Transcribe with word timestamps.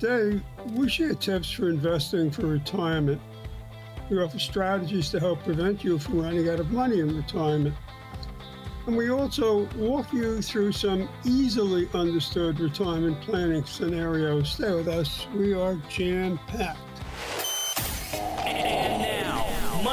Today, 0.00 0.40
we 0.70 0.88
share 0.88 1.12
tips 1.12 1.50
for 1.50 1.68
investing 1.68 2.30
for 2.30 2.46
retirement. 2.46 3.20
We 4.08 4.16
offer 4.22 4.38
strategies 4.38 5.10
to 5.10 5.20
help 5.20 5.44
prevent 5.44 5.84
you 5.84 5.98
from 5.98 6.22
running 6.22 6.48
out 6.48 6.60
of 6.60 6.70
money 6.72 7.00
in 7.00 7.14
retirement. 7.14 7.74
And 8.86 8.96
we 8.96 9.10
also 9.10 9.68
walk 9.76 10.10
you 10.10 10.40
through 10.40 10.72
some 10.72 11.10
easily 11.24 11.90
understood 11.92 12.58
retirement 12.58 13.20
planning 13.20 13.66
scenarios. 13.66 14.52
Stay 14.52 14.74
with 14.74 14.88
us, 14.88 15.26
we 15.34 15.52
are 15.52 15.74
jam 15.90 16.40
packed. 16.46 16.91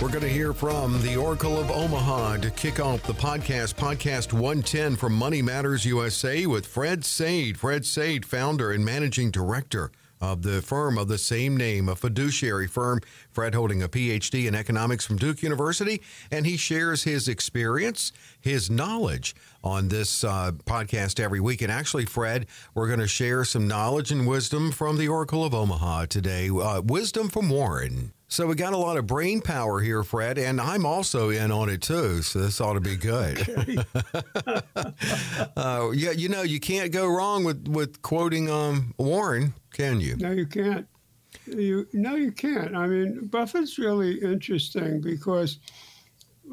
We're 0.00 0.10
going 0.10 0.20
to 0.20 0.28
hear 0.28 0.52
from 0.52 1.02
the 1.02 1.16
Oracle 1.16 1.58
of 1.58 1.72
Omaha 1.72 2.36
to 2.36 2.50
kick 2.52 2.78
off 2.78 3.02
the 3.02 3.14
podcast, 3.14 3.74
Podcast 3.74 4.32
110 4.32 4.94
from 4.94 5.12
Money 5.12 5.42
Matters 5.42 5.84
USA 5.84 6.46
with 6.46 6.66
Fred 6.66 7.04
Saide. 7.04 7.58
Fred 7.58 7.84
Saide, 7.84 8.24
founder 8.24 8.70
and 8.70 8.84
managing 8.84 9.32
director 9.32 9.90
of 10.20 10.42
the 10.42 10.62
firm 10.62 10.98
of 10.98 11.08
the 11.08 11.18
same 11.18 11.56
name, 11.56 11.88
a 11.88 11.96
fiduciary 11.96 12.68
firm. 12.68 13.00
Fred 13.32 13.56
holding 13.56 13.82
a 13.82 13.88
PhD 13.88 14.46
in 14.46 14.54
economics 14.54 15.04
from 15.04 15.16
Duke 15.16 15.42
University, 15.42 16.00
and 16.30 16.46
he 16.46 16.56
shares 16.56 17.02
his 17.02 17.26
experience, 17.26 18.12
his 18.40 18.70
knowledge 18.70 19.34
on 19.64 19.88
this 19.88 20.22
uh, 20.22 20.52
podcast 20.64 21.18
every 21.18 21.40
week. 21.40 21.60
And 21.60 21.72
actually, 21.72 22.04
Fred, 22.04 22.46
we're 22.72 22.86
going 22.86 23.00
to 23.00 23.08
share 23.08 23.44
some 23.44 23.66
knowledge 23.66 24.12
and 24.12 24.28
wisdom 24.28 24.70
from 24.70 24.96
the 24.96 25.08
Oracle 25.08 25.44
of 25.44 25.54
Omaha 25.54 26.06
today. 26.06 26.48
Uh, 26.48 26.82
wisdom 26.82 27.28
from 27.28 27.50
Warren. 27.50 28.12
So 28.30 28.46
we 28.46 28.56
got 28.56 28.74
a 28.74 28.76
lot 28.76 28.98
of 28.98 29.06
brain 29.06 29.40
power 29.40 29.80
here, 29.80 30.02
Fred, 30.04 30.36
and 30.36 30.60
I'm 30.60 30.84
also 30.84 31.30
in 31.30 31.50
on 31.50 31.70
it 31.70 31.80
too. 31.80 32.20
So 32.20 32.40
this 32.40 32.60
ought 32.60 32.74
to 32.74 32.80
be 32.80 32.94
good. 32.94 33.38
uh, 35.56 35.90
yeah, 35.94 36.10
you 36.10 36.28
know, 36.28 36.42
you 36.42 36.60
can't 36.60 36.92
go 36.92 37.08
wrong 37.08 37.42
with 37.42 37.66
with 37.68 38.02
quoting 38.02 38.50
um, 38.50 38.92
Warren, 38.98 39.54
can 39.72 40.00
you? 40.00 40.16
No, 40.16 40.30
you 40.30 40.46
can't. 40.46 40.86
You 41.46 41.86
no, 41.94 42.16
you 42.16 42.30
can't. 42.30 42.76
I 42.76 42.86
mean, 42.86 43.26
Buffett's 43.28 43.78
really 43.78 44.20
interesting 44.20 45.00
because 45.00 45.58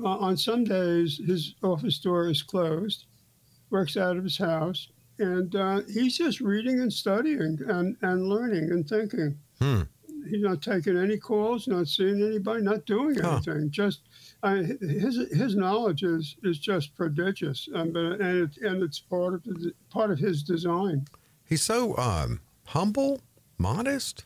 uh, 0.02 0.08
on 0.08 0.38
some 0.38 0.64
days 0.64 1.20
his 1.26 1.56
office 1.62 2.00
door 2.00 2.30
is 2.30 2.42
closed, 2.42 3.04
works 3.70 3.98
out 3.98 4.16
of 4.16 4.24
his 4.24 4.38
house, 4.38 4.88
and 5.20 5.54
uh, 5.56 5.82
he's 5.92 6.18
just 6.18 6.40
reading 6.40 6.80
and 6.80 6.92
studying 6.92 7.60
and, 7.68 7.98
and 8.02 8.28
learning 8.30 8.72
and 8.72 8.88
thinking. 8.88 9.38
Hmm. 9.60 9.84
He's 10.30 10.42
not 10.42 10.62
taking 10.62 10.98
any 10.98 11.18
calls, 11.18 11.68
not 11.68 11.88
seeing 11.88 12.22
anybody, 12.22 12.62
not 12.64 12.86
doing 12.86 13.16
Huh. 13.20 13.34
anything. 13.46 13.70
Just 13.72 14.02
I, 14.44 14.58
his 14.82 15.18
his 15.32 15.56
knowledge 15.56 16.04
is, 16.04 16.36
is 16.44 16.60
just 16.60 16.96
prodigious, 16.96 17.68
um, 17.74 17.92
but 17.92 18.20
and 18.22 18.44
it, 18.44 18.58
and 18.62 18.84
it's 18.84 19.00
part 19.00 19.34
of 19.36 19.44
the, 19.44 19.74
part 19.90 20.12
of 20.12 20.20
his 20.20 20.44
design. 20.44 21.06
He's 21.46 21.62
so 21.64 21.96
um, 21.98 22.40
humble, 22.66 23.22
modest. 23.58 24.26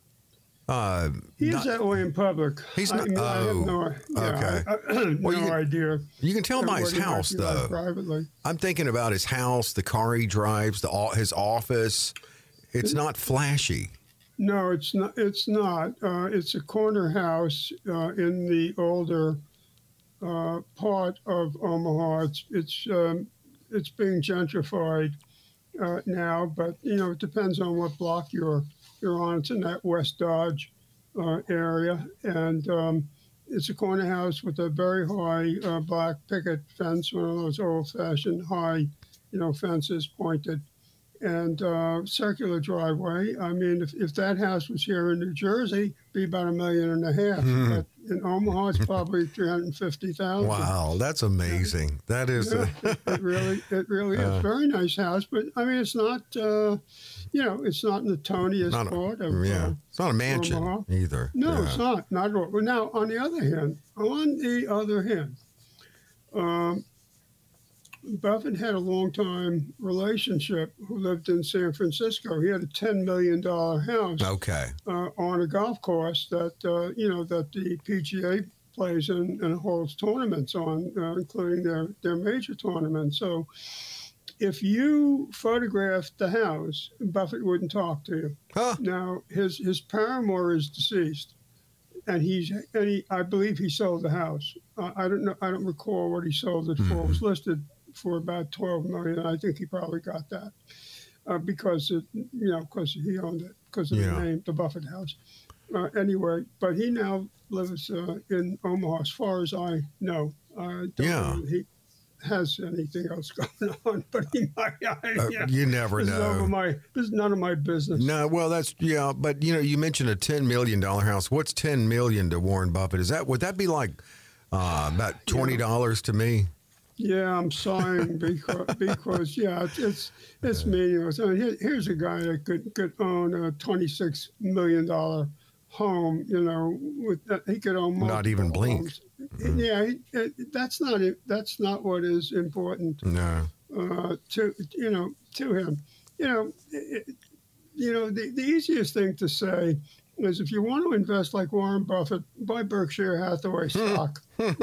Uh, 0.68 1.10
He 1.38 1.50
not- 1.50 1.62
is 1.62 1.66
that 1.66 1.84
way 1.84 2.02
in 2.02 2.14
public. 2.14 2.60
He's 2.76 2.92
I, 2.92 2.98
not- 2.98 3.08
mean, 3.10 3.18
I 3.18 3.38
have 3.38 3.48
oh, 3.56 3.64
no, 3.66 3.96
yeah, 4.10 4.22
okay. 4.22 4.64
I, 4.68 4.74
I, 4.74 5.04
no 5.06 5.18
Well, 5.22 5.40
you- 5.40 5.52
idea. 5.52 6.00
you 6.22 6.34
can 6.34 6.44
tell 6.44 6.64
by 6.64 6.80
his 6.82 6.90
what 6.90 6.94
he 6.94 7.00
might 7.00 7.06
house, 7.16 7.30
though. 7.30 7.68
privately. 7.70 8.28
I'm 8.46 8.58
thinking 8.58 8.88
about 8.88 9.12
his 9.12 9.26
house, 9.26 9.74
the 9.74 9.82
car 9.84 10.14
he 10.14 10.28
drives, 10.28 10.82
the 10.82 10.90
his 11.16 11.34
office. 11.34 12.14
It's 12.72 12.94
not 12.94 13.18
flashy. 13.18 13.90
No, 14.40 14.72
it's 14.72 14.96
not. 14.96 15.18
It's 15.18 15.50
not. 15.50 15.92
Uh, 16.02 16.30
it's 16.32 16.56
a 16.56 16.62
corner 16.62 17.10
house 17.12 17.72
uh, 17.88 18.14
in 18.14 18.48
the 18.48 18.74
older 18.78 19.38
uh, 20.22 20.62
part 20.76 21.20
of 21.26 21.58
Omaha. 21.62 22.26
It's 22.26 22.46
it's 22.50 22.88
um, 22.92 23.28
it's 23.72 23.90
being 23.90 24.22
gentrified 24.22 25.14
uh, 25.82 26.02
now, 26.06 26.48
but 26.56 26.78
you 26.84 26.96
know 26.96 27.12
it 27.12 27.20
depends 27.20 27.60
on 27.60 27.78
what 27.78 27.98
block 27.98 28.34
you're 28.34 28.64
you're 29.02 29.22
on. 29.22 29.40
It's 29.40 29.52
in 29.52 29.60
that 29.62 29.84
West 29.84 30.20
Dodge 30.20 30.72
uh, 31.22 31.42
area, 31.50 32.08
and 32.24 32.68
um, 32.70 33.10
it's 33.48 33.70
a 33.70 33.74
corner 33.76 34.06
house 34.06 34.44
with 34.44 34.60
a 34.60 34.70
very 34.70 35.08
high 35.08 35.56
uh, 35.68 35.82
black 35.82 36.16
picket 36.30 36.62
fence, 36.78 37.14
one 37.14 37.30
of 37.30 37.38
those 37.38 37.60
old-fashioned 37.60 38.46
high, 38.46 38.88
you 39.32 39.40
know, 39.40 39.52
fences 39.54 40.08
pointed 40.08 40.62
and 41.22 41.62
uh, 41.62 42.06
circular 42.06 42.60
driveway. 42.60 43.36
I 43.40 43.52
mean, 43.52 43.82
if, 43.82 43.94
if 43.94 44.14
that 44.16 44.38
house 44.38 44.70
was 44.70 44.84
here 44.84 45.12
in 45.12 45.20
New 45.20 45.34
Jersey, 45.34 45.94
be 46.14 46.24
about 46.24 46.48
a 46.48 46.52
million 46.52 46.92
and 46.92 47.06
a 47.06 47.12
half. 47.14 47.44
Mhm. 47.44 47.70
But 47.76 47.86
in 48.10 48.26
Omaha, 48.26 48.68
it's 48.70 48.86
probably 48.86 49.28
three 49.28 49.50
hundred 49.50 49.76
fifty 49.76 50.14
thousand. 50.14 50.48
Wow, 50.48 50.96
that's 50.98 51.22
amazing. 51.22 52.00
That 52.08 52.30
is. 52.30 52.54
Yeah, 52.54 52.68
a- 52.84 52.90
it, 52.92 53.00
it 53.08 53.22
really, 53.32 53.62
it 53.70 53.90
really 53.90 54.18
Uh. 54.18 54.38
is 54.38 54.42
very 54.42 54.68
nice 54.68 54.96
house. 54.96 55.26
But 55.26 55.46
I 55.56 55.66
mean, 55.66 55.78
it's 55.78 55.96
not, 55.96 56.22
uh, 56.38 56.78
you 57.34 57.44
know, 57.44 57.62
it's 57.64 57.84
not 57.84 58.02
in 58.02 58.08
the 58.08 58.18
toniest 58.18 58.72
Not 58.72 58.88
a- 58.88 58.90
part 58.92 59.22
of. 59.22 59.34
yeah, 59.46 59.66
Uh, 59.68 59.74
it's 59.90 60.00
not 60.00 60.12
a 60.12 60.14
mansion 60.14 60.56
Omaha. 60.56 60.84
either. 60.90 61.32
no, 61.34 61.52
Yeah. 61.52 61.66
it's 61.68 61.78
not. 61.78 62.10
Not 62.12 62.30
at 62.30 62.36
all. 62.36 62.48
But 62.52 62.64
now, 62.64 62.90
on 62.94 63.10
the 63.10 63.18
other 63.20 63.44
hand, 63.44 63.78
on 63.98 64.38
the 64.38 64.68
other 64.70 65.04
hand, 65.04 65.36
um, 66.34 66.86
Buffett 68.04 68.58
had 68.58 68.76
a 68.76 68.80
long 68.80 69.12
time 69.12 69.74
relationship 69.80 70.74
who 70.88 70.98
lived 70.98 71.30
in 71.30 71.44
San 71.44 71.74
Francisco. 71.74 72.40
He 72.42 72.50
had 72.50 72.64
a 72.64 72.68
$10 72.68 73.04
million 73.04 73.44
house 73.44 74.22
Okay. 74.22 74.68
uh, 74.88 75.10
on 75.18 75.42
a 75.42 75.48
golf 75.48 75.82
course 75.82 76.28
that, 76.32 76.54
uh, 76.66 76.92
you 76.96 77.10
know, 77.10 77.24
that 77.26 77.52
the 77.52 77.78
PGA 77.84 78.50
plays 78.74 79.10
in 79.10 79.40
and 79.42 79.60
holds 79.60 79.96
tournaments 79.96 80.56
on, 80.56 80.92
uh, 80.98 81.16
including 81.16 81.64
their, 81.64 81.90
their 82.02 82.16
major 82.16 82.56
tournaments. 82.56 83.20
So 83.20 83.48
if 84.40 84.64
you 84.64 85.30
photographed 85.34 86.18
the 86.18 86.30
house, 86.30 86.92
Buffett 87.02 87.44
wouldn't 87.44 87.72
talk 87.72 88.06
to 88.06 88.16
you. 88.16 88.38
Huh. 88.54 88.76
Now 88.80 89.24
his 89.30 89.58
his 89.58 89.82
paramour 89.82 90.56
is 90.56 90.70
deceased, 90.70 91.34
and 92.08 92.22
he's 92.22 92.50
and 92.74 92.88
he, 92.88 93.04
I 93.10 93.24
believe 93.24 93.58
he 93.58 93.70
sold 93.70 94.04
the 94.04 94.10
house. 94.10 94.56
Uh, 94.78 94.92
I 94.96 95.10
don't 95.10 95.26
know. 95.26 95.36
I 95.42 95.52
don't 95.52 95.66
recall 95.66 96.10
what 96.10 96.24
he 96.24 96.32
sold 96.32 96.70
it 96.70 96.78
for. 96.78 97.02
It 97.04 97.08
was 97.10 97.22
listed 97.22 97.62
for 98.00 98.18
about 98.18 98.52
twelve 98.52 98.86
million. 98.86 99.20
I 99.26 99.38
think 99.38 99.58
he 99.58 99.66
probably 99.66 100.00
got 100.00 100.30
that 100.30 100.52
uh, 101.28 101.38
because 101.38 101.92
it, 101.92 102.04
you 102.14 102.52
know 102.52 102.62
because 102.62 102.94
he 102.94 103.18
owned 103.20 103.42
it 103.42 103.52
because 103.72 103.92
of 103.92 103.98
Yeah. 104.00 104.16
the 104.16 104.22
name, 104.24 104.44
the 104.46 104.54
Buffett 104.54 104.86
House. 104.90 105.16
Uh, 105.74 105.84
anyway, 105.98 106.42
but 106.60 106.76
he 106.76 106.90
now 106.90 107.28
lives 107.52 107.90
uh, 107.92 108.16
in 108.32 108.58
Omaha, 108.64 109.02
as 109.02 109.10
far 109.12 109.44
as 109.44 109.54
I 109.54 109.82
know. 110.02 110.34
I 110.58 110.64
don't 110.64 110.94
Yeah. 111.00 111.34
know 111.36 111.44
he 111.48 111.64
has 112.24 112.60
anything 112.66 113.06
else 113.12 113.32
going 113.60 113.76
on, 113.86 114.04
but 114.12 114.26
he 114.34 114.48
might. 114.58 114.74
Uh, 114.84 115.30
yeah. 115.30 115.46
You 115.48 115.66
never 115.66 116.04
This 116.04 116.14
is 116.14 116.20
know. 116.20 116.48
my. 116.48 116.68
This 116.96 117.06
is 117.06 117.12
none 117.12 117.32
of 117.32 117.38
my 117.38 117.54
business. 117.56 118.04
No, 118.04 118.28
well, 118.28 118.50
that's 118.50 118.74
yeah, 118.80 119.14
but 119.16 119.44
you 119.44 119.54
know, 119.54 119.60
you 119.60 119.78
mentioned 119.78 120.10
a 120.10 120.16
ten 120.16 120.48
million 120.48 120.80
dollar 120.80 121.04
house. 121.04 121.30
What's 121.32 121.54
ten 121.54 121.88
million 121.88 122.30
to 122.32 122.40
Warren 122.40 122.72
Buffett? 122.72 123.00
Is 123.00 123.10
that 123.10 123.28
would 123.28 123.42
that 123.42 123.56
be 123.58 123.68
like 123.68 124.02
uh, 124.52 124.90
about 124.94 125.26
twenty 125.28 125.56
dollars 125.58 126.02
to 126.04 126.14
me? 126.14 126.48
Yeah, 127.02 127.38
I'm 127.38 127.50
sighing 127.50 128.18
because 128.18 128.66
because 128.78 129.38
yeah, 129.38 129.64
it's 129.64 129.80
it's, 129.80 130.12
it's 130.44 130.66
meaningless. 130.66 131.20
I 131.22 131.28
mean, 131.28 131.38
here, 131.38 131.56
here's 131.62 131.88
a 131.88 131.96
guy 131.96 132.20
that 132.20 132.44
could 132.44 132.70
could 132.76 132.92
own 133.00 133.34
a 133.46 133.52
26 133.54 134.32
million 134.42 134.86
dollar 134.86 135.30
home. 135.70 136.26
You 136.28 136.42
know, 136.42 136.78
with 136.98 137.24
that, 137.28 137.44
he 137.48 137.58
could 137.58 137.78
own 137.78 138.00
Not 138.00 138.28
even 138.28 138.52
blink. 138.52 138.80
homes. 138.82 139.02
Yeah, 139.56 139.86
he, 139.86 140.00
it, 140.12 140.34
that's 140.52 140.82
not 140.82 141.00
it. 141.02 141.20
That's 141.26 141.58
not 141.62 141.86
what 141.86 142.04
is 142.04 142.34
important 142.34 143.02
No. 143.06 143.48
uh, 143.78 144.18
to 144.32 144.54
you 144.76 144.90
know 144.92 145.12
to 145.36 145.56
him. 145.56 145.78
You 146.18 146.28
know, 146.28 146.54
it- 146.72 147.08
you 147.76 147.94
know 147.94 148.10
the, 148.10 148.32
the 148.36 148.42
easiest 148.42 148.94
thing 148.94 149.16
to 149.16 149.30
say 149.30 149.78
is 150.20 150.40
if 150.40 150.52
you 150.52 150.62
want 150.62 150.84
to 150.86 150.94
invest 150.94 151.34
like 151.34 151.52
Warren 151.52 151.84
Buffett, 151.84 152.22
buy 152.46 152.64
Berkshire 152.64 153.18
Hathaway 153.18 153.70
stock. 153.70 154.22
Yeah, 154.40 154.54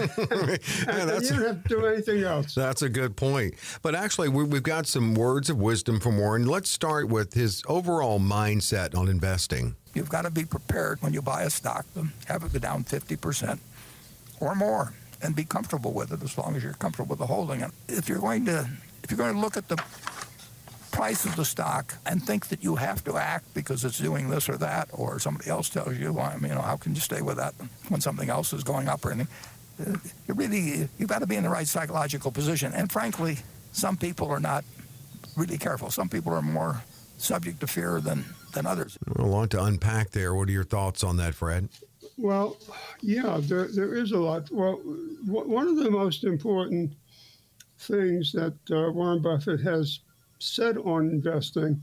and 0.88 1.10
that's 1.10 1.30
you 1.30 1.36
don't 1.36 1.46
have 1.46 1.62
to 1.64 1.68
do 1.68 1.86
anything 1.86 2.22
else. 2.22 2.54
That's 2.54 2.80
a 2.82 2.88
good 2.88 3.14
point. 3.16 3.54
But 3.82 3.94
actually, 3.94 4.28
we, 4.30 4.44
we've 4.44 4.62
got 4.62 4.86
some 4.86 5.14
words 5.14 5.50
of 5.50 5.58
wisdom 5.58 6.00
from 6.00 6.16
Warren. 6.18 6.46
Let's 6.46 6.70
start 6.70 7.08
with 7.08 7.34
his 7.34 7.62
overall 7.68 8.18
mindset 8.18 8.96
on 8.96 9.08
investing. 9.08 9.76
You've 9.94 10.08
got 10.08 10.22
to 10.22 10.30
be 10.30 10.44
prepared 10.44 11.02
when 11.02 11.12
you 11.12 11.20
buy 11.20 11.42
a 11.42 11.50
stock 11.50 11.84
to 11.94 12.06
have 12.26 12.42
it 12.44 12.52
go 12.54 12.58
down 12.58 12.84
50% 12.84 13.58
or 14.40 14.54
more. 14.54 14.94
and 15.22 15.34
be 15.34 15.44
comfortable 15.44 15.92
with 15.92 16.12
it 16.12 16.22
as 16.22 16.36
long 16.38 16.56
as 16.56 16.62
you're 16.62 16.74
comfortable 16.74 17.10
with 17.10 17.18
the 17.18 17.26
holding. 17.26 17.62
And 17.62 17.72
if 17.88 18.08
you're 18.08 18.18
going 18.18 18.44
to 18.46 18.68
if 19.02 19.10
you're 19.10 19.18
going 19.18 19.34
to 19.34 19.40
look 19.40 19.56
at 19.56 19.68
the 19.68 19.76
price 20.96 21.26
of 21.26 21.36
the 21.36 21.44
stock 21.44 21.94
and 22.06 22.22
think 22.22 22.48
that 22.48 22.64
you 22.64 22.76
have 22.76 23.04
to 23.04 23.16
act 23.16 23.52
because 23.52 23.84
it's 23.84 23.98
doing 23.98 24.30
this 24.30 24.48
or 24.48 24.56
that, 24.56 24.88
or 24.92 25.18
somebody 25.18 25.50
else 25.50 25.68
tells 25.68 25.98
you, 25.98 26.12
well, 26.12 26.32
you 26.40 26.48
know, 26.48 26.62
how 26.62 26.76
can 26.76 26.94
you 26.94 27.00
stay 27.00 27.20
with 27.20 27.36
that 27.36 27.54
when 27.88 28.00
something 28.00 28.30
else 28.30 28.52
is 28.52 28.64
going 28.64 28.88
up 28.88 29.04
or 29.04 29.12
anything? 29.12 29.34
Uh, 29.78 29.98
you 30.26 30.34
really 30.34 30.88
you've 30.98 31.08
got 31.08 31.18
to 31.18 31.26
be 31.26 31.36
in 31.36 31.42
the 31.42 31.50
right 31.50 31.66
psychological 31.66 32.32
position. 32.32 32.72
And 32.72 32.90
frankly, 32.90 33.38
some 33.72 33.96
people 33.98 34.28
are 34.28 34.40
not 34.40 34.64
really 35.36 35.58
careful. 35.58 35.90
Some 35.90 36.08
people 36.08 36.32
are 36.32 36.40
more 36.40 36.82
subject 37.18 37.60
to 37.60 37.66
fear 37.66 38.00
than 38.00 38.24
than 38.54 38.64
others. 38.64 38.96
A 39.16 39.22
lot 39.22 39.50
to 39.50 39.62
unpack 39.62 40.12
there. 40.12 40.34
What 40.34 40.48
are 40.48 40.52
your 40.52 40.64
thoughts 40.64 41.04
on 41.04 41.18
that, 41.18 41.34
Fred? 41.34 41.68
Well, 42.16 42.56
yeah, 43.02 43.38
there, 43.42 43.68
there 43.68 43.94
is 43.94 44.12
a 44.12 44.18
lot. 44.18 44.50
Well, 44.50 44.76
w- 45.26 45.48
one 45.48 45.68
of 45.68 45.76
the 45.76 45.90
most 45.90 46.24
important 46.24 46.94
things 47.78 48.32
that 48.32 48.54
uh, 48.70 48.90
Warren 48.92 49.20
Buffett 49.20 49.60
has 49.60 50.00
said 50.38 50.78
on 50.78 51.08
investing 51.10 51.82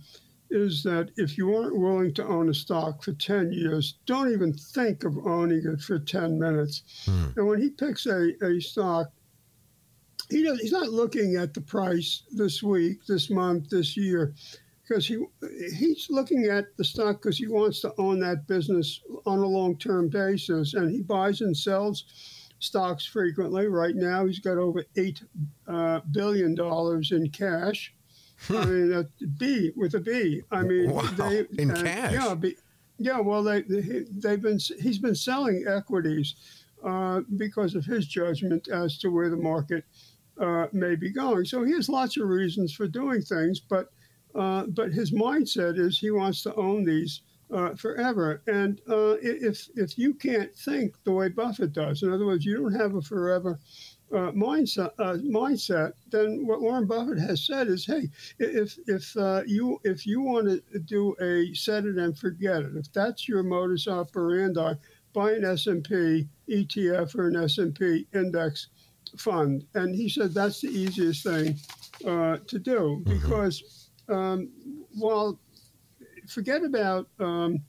is 0.50 0.84
that 0.84 1.10
if 1.18 1.38
you 1.38 1.56
aren't 1.56 1.80
willing 1.80 2.14
to 2.14 2.26
own 2.28 2.50
a 2.50 2.54
stock 2.54 3.04
for 3.04 3.14
10 3.14 3.52
years, 3.52 3.96
don't 4.06 4.32
even 4.32 4.54
think 4.54 5.04
of 5.04 5.18
owning 5.26 5.66
it 5.66 5.82
for 5.82 5.98
10 5.98 6.38
minutes. 6.38 6.84
Hmm. 7.06 7.30
And 7.36 7.48
when 7.48 7.62
he 7.62 7.70
picks 7.70 8.06
a, 8.06 8.34
a 8.46 8.60
stock, 8.60 9.12
he 10.30 10.44
does, 10.44 10.60
he's 10.60 10.72
not 10.72 10.90
looking 10.90 11.36
at 11.36 11.54
the 11.54 11.62
price 11.62 12.24
this 12.32 12.62
week, 12.62 13.06
this 13.08 13.30
month, 13.30 13.70
this 13.70 13.98
year 13.98 14.34
because 14.88 15.08
he 15.08 15.18
he's 15.76 16.08
looking 16.10 16.46
at 16.46 16.76
the 16.78 16.84
stock 16.84 17.22
because 17.22 17.38
he 17.38 17.48
wants 17.48 17.82
to 17.82 17.94
own 17.98 18.20
that 18.20 18.48
business 18.48 19.02
on 19.26 19.40
a 19.40 19.48
long 19.48 19.78
term 19.78 20.10
basis, 20.10 20.74
and 20.74 20.92
he 20.92 21.02
buys 21.02 21.42
and 21.42 21.56
sells 21.56 22.06
stocks 22.60 23.06
frequently. 23.06 23.68
Right 23.68 23.96
now, 23.96 24.26
he's 24.26 24.40
got 24.40 24.58
over 24.58 24.84
eight 24.96 25.24
uh, 25.68 26.02
billion 26.12 26.56
dollars 26.56 27.12
in 27.12 27.30
cash. 27.30 27.94
I 28.50 28.66
mean, 28.66 28.94
a 28.94 29.26
B 29.26 29.72
with 29.76 29.96
a 29.96 30.00
B. 30.00 30.42
I 30.52 30.64
mean, 30.64 30.92
wow. 30.92 31.02
they, 31.18 31.46
in 31.58 31.72
uh, 31.72 31.82
cash. 31.82 32.14
Yeah, 32.14 32.36
yeah. 32.98 33.20
Well, 33.20 33.44
they, 33.44 33.62
they 33.62 34.06
they've 34.10 34.42
been 34.42 34.60
he's 34.80 35.00
been 35.00 35.16
selling 35.16 35.66
equities 35.68 36.36
uh, 36.84 37.22
because 37.38 37.76
of 37.76 37.86
his 37.86 38.08
judgment 38.08 38.68
as 38.68 38.98
to 39.00 39.10
where 39.10 39.30
the 39.30 39.38
market 39.38 39.86
uh, 40.40 40.68
may 40.72 40.96
be 40.96 41.12
going. 41.12 41.46
So 41.46 41.64
he 41.64 41.74
has 41.74 41.90
lots 41.90 42.18
of 42.18 42.28
reasons 42.28 42.74
for 42.74 42.88
doing 42.88 43.22
things, 43.22 43.60
but 43.60 43.90
uh, 44.36 44.66
but 44.68 44.92
his 44.92 45.12
mindset 45.12 45.78
is 45.78 46.00
he 46.00 46.12
wants 46.12 46.44
to 46.44 46.56
own 46.56 46.86
these 46.86 47.22
uh, 47.54 47.76
forever. 47.76 48.42
And 48.48 48.82
uh, 48.90 49.16
if 49.22 49.70
if 49.76 49.98
you 49.98 50.14
can't 50.14 50.54
think 50.56 50.96
the 51.04 51.12
way 51.12 51.30
Buffett 51.30 51.74
does, 51.74 52.04
in 52.04 52.12
other 52.12 52.26
words, 52.26 52.46
you 52.46 52.58
don't 52.58 52.80
have 52.80 52.96
a 52.96 53.02
forever 53.02 53.60
uh, 54.14 54.32
mindset, 54.32 54.92
uh, 55.00 55.18
mindset, 55.24 55.94
then 56.12 56.46
what 56.46 56.62
Warren 56.62 56.86
Buffett 56.86 57.20
has 57.20 57.46
said 57.46 57.68
is, 57.68 57.86
hey, 57.86 58.10
if 58.40 58.78
if 58.88 59.16
you 59.48 59.80
if 59.84 60.06
you 60.06 60.22
want 60.22 60.48
to 60.48 60.80
do 60.80 61.16
a 61.20 61.54
set 61.54 61.86
it 61.86 61.98
and 61.98 62.18
forget 62.18 62.62
it, 62.62 62.76
if 62.76 62.92
that's 62.94 63.28
your 63.28 63.44
modus 63.44 63.88
operandi, 63.88 64.74
buy 65.14 65.32
an 65.32 65.46
S 65.46 65.68
and 65.68 65.84
P 65.84 66.28
ETF 66.50 67.16
or 67.16 67.28
an 67.28 67.36
S 67.36 67.58
and 67.58 67.74
P 67.74 68.08
index 68.14 68.68
fund. 69.18 69.66
And 69.74 69.96
he 69.96 70.10
said 70.10 70.34
that's 70.34 70.62
the 70.62 70.70
easiest 70.70 71.24
thing 71.24 71.58
to 72.02 72.60
do 72.60 73.02
mm-hmm. 73.04 73.14
because 73.14 73.90
um, 74.10 74.50
well, 74.98 75.40
forget 76.28 76.64
about 76.64 77.08
um, 77.20 77.64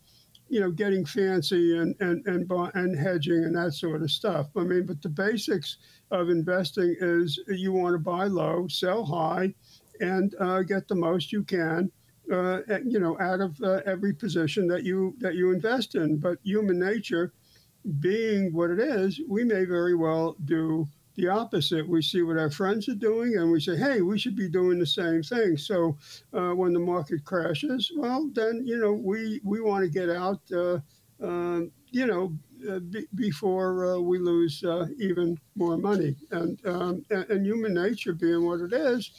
you 0.49 0.61
know 0.61 0.71
getting 0.71 1.05
fancy 1.05 1.79
and 1.79 1.95
and 2.01 2.27
and 2.27 2.51
and 2.75 2.99
hedging 2.99 3.45
and 3.45 3.57
that 3.57 3.73
sort 3.73 4.03
of 4.03 4.11
stuff. 4.11 4.49
I 4.57 4.61
mean, 4.61 4.87
but 4.87 5.03
the 5.03 5.09
basics 5.09 5.79
of 6.15 6.31
investing 6.31 6.97
is 7.01 7.39
you 7.49 7.73
want 7.73 7.95
to 7.95 7.99
buy 7.99 8.25
low, 8.25 8.67
sell 8.69 9.05
high, 9.05 9.55
and 10.01 10.35
uh, 10.41 10.63
get 10.63 10.89
the 10.89 10.95
most 10.95 11.33
you 11.33 11.43
can. 11.45 11.91
Uh, 12.33 12.61
you 12.87 12.99
know, 12.99 13.19
out 13.21 13.41
of 13.41 13.61
uh, 13.63 13.81
every 13.85 14.15
position 14.15 14.67
that 14.67 14.83
you 14.83 15.15
that 15.19 15.35
you 15.35 15.53
invest 15.53 15.95
in. 15.95 16.17
But 16.17 16.39
human 16.43 16.79
nature, 16.79 17.35
being 18.01 18.53
what 18.55 18.71
it 18.71 18.79
is, 18.79 19.21
we 19.29 19.45
may 19.45 19.65
very 19.67 19.95
well 19.95 20.37
do 20.45 20.89
the 21.17 21.29
opposite. 21.29 21.89
We 21.89 22.03
see 22.03 22.23
what 22.23 22.39
our 22.39 22.51
friends 22.51 22.89
are 22.89 22.95
doing 22.95 23.37
and 23.37 23.51
we 23.51 23.61
say, 23.61 23.77
hey, 23.77 24.01
we 24.01 24.19
should 24.19 24.37
be 24.37 24.49
doing 24.49 24.79
the 24.79 24.87
same 24.87 25.23
thing. 25.23 25.57
So 25.57 25.97
uh, 26.33 26.51
when 26.51 26.73
the 26.73 26.81
market 26.81 27.25
crashes, 27.25 27.93
well, 27.97 28.29
then, 28.33 28.63
you 28.67 28.79
know, 28.79 28.93
we, 28.93 29.41
we 29.45 29.61
want 29.61 29.85
to 29.85 29.91
get 29.91 30.11
out, 30.11 30.41
uh, 30.53 30.81
uh, 31.23 31.61
you 31.91 32.07
know, 32.07 32.37
uh, 32.69 32.81
before 33.15 33.95
uh, 33.95 33.99
we 33.99 34.19
lose 34.19 34.63
uh, 34.65 34.87
even 34.99 35.39
more 35.57 35.77
money. 35.77 36.17
And, 36.31 36.59
um, 36.67 37.05
and, 37.11 37.29
and, 37.31 37.47
human 37.47 37.75
nature 37.75 38.13
being 38.13 38.45
what 38.45 38.61
it 38.61 38.73
is, 38.73 39.11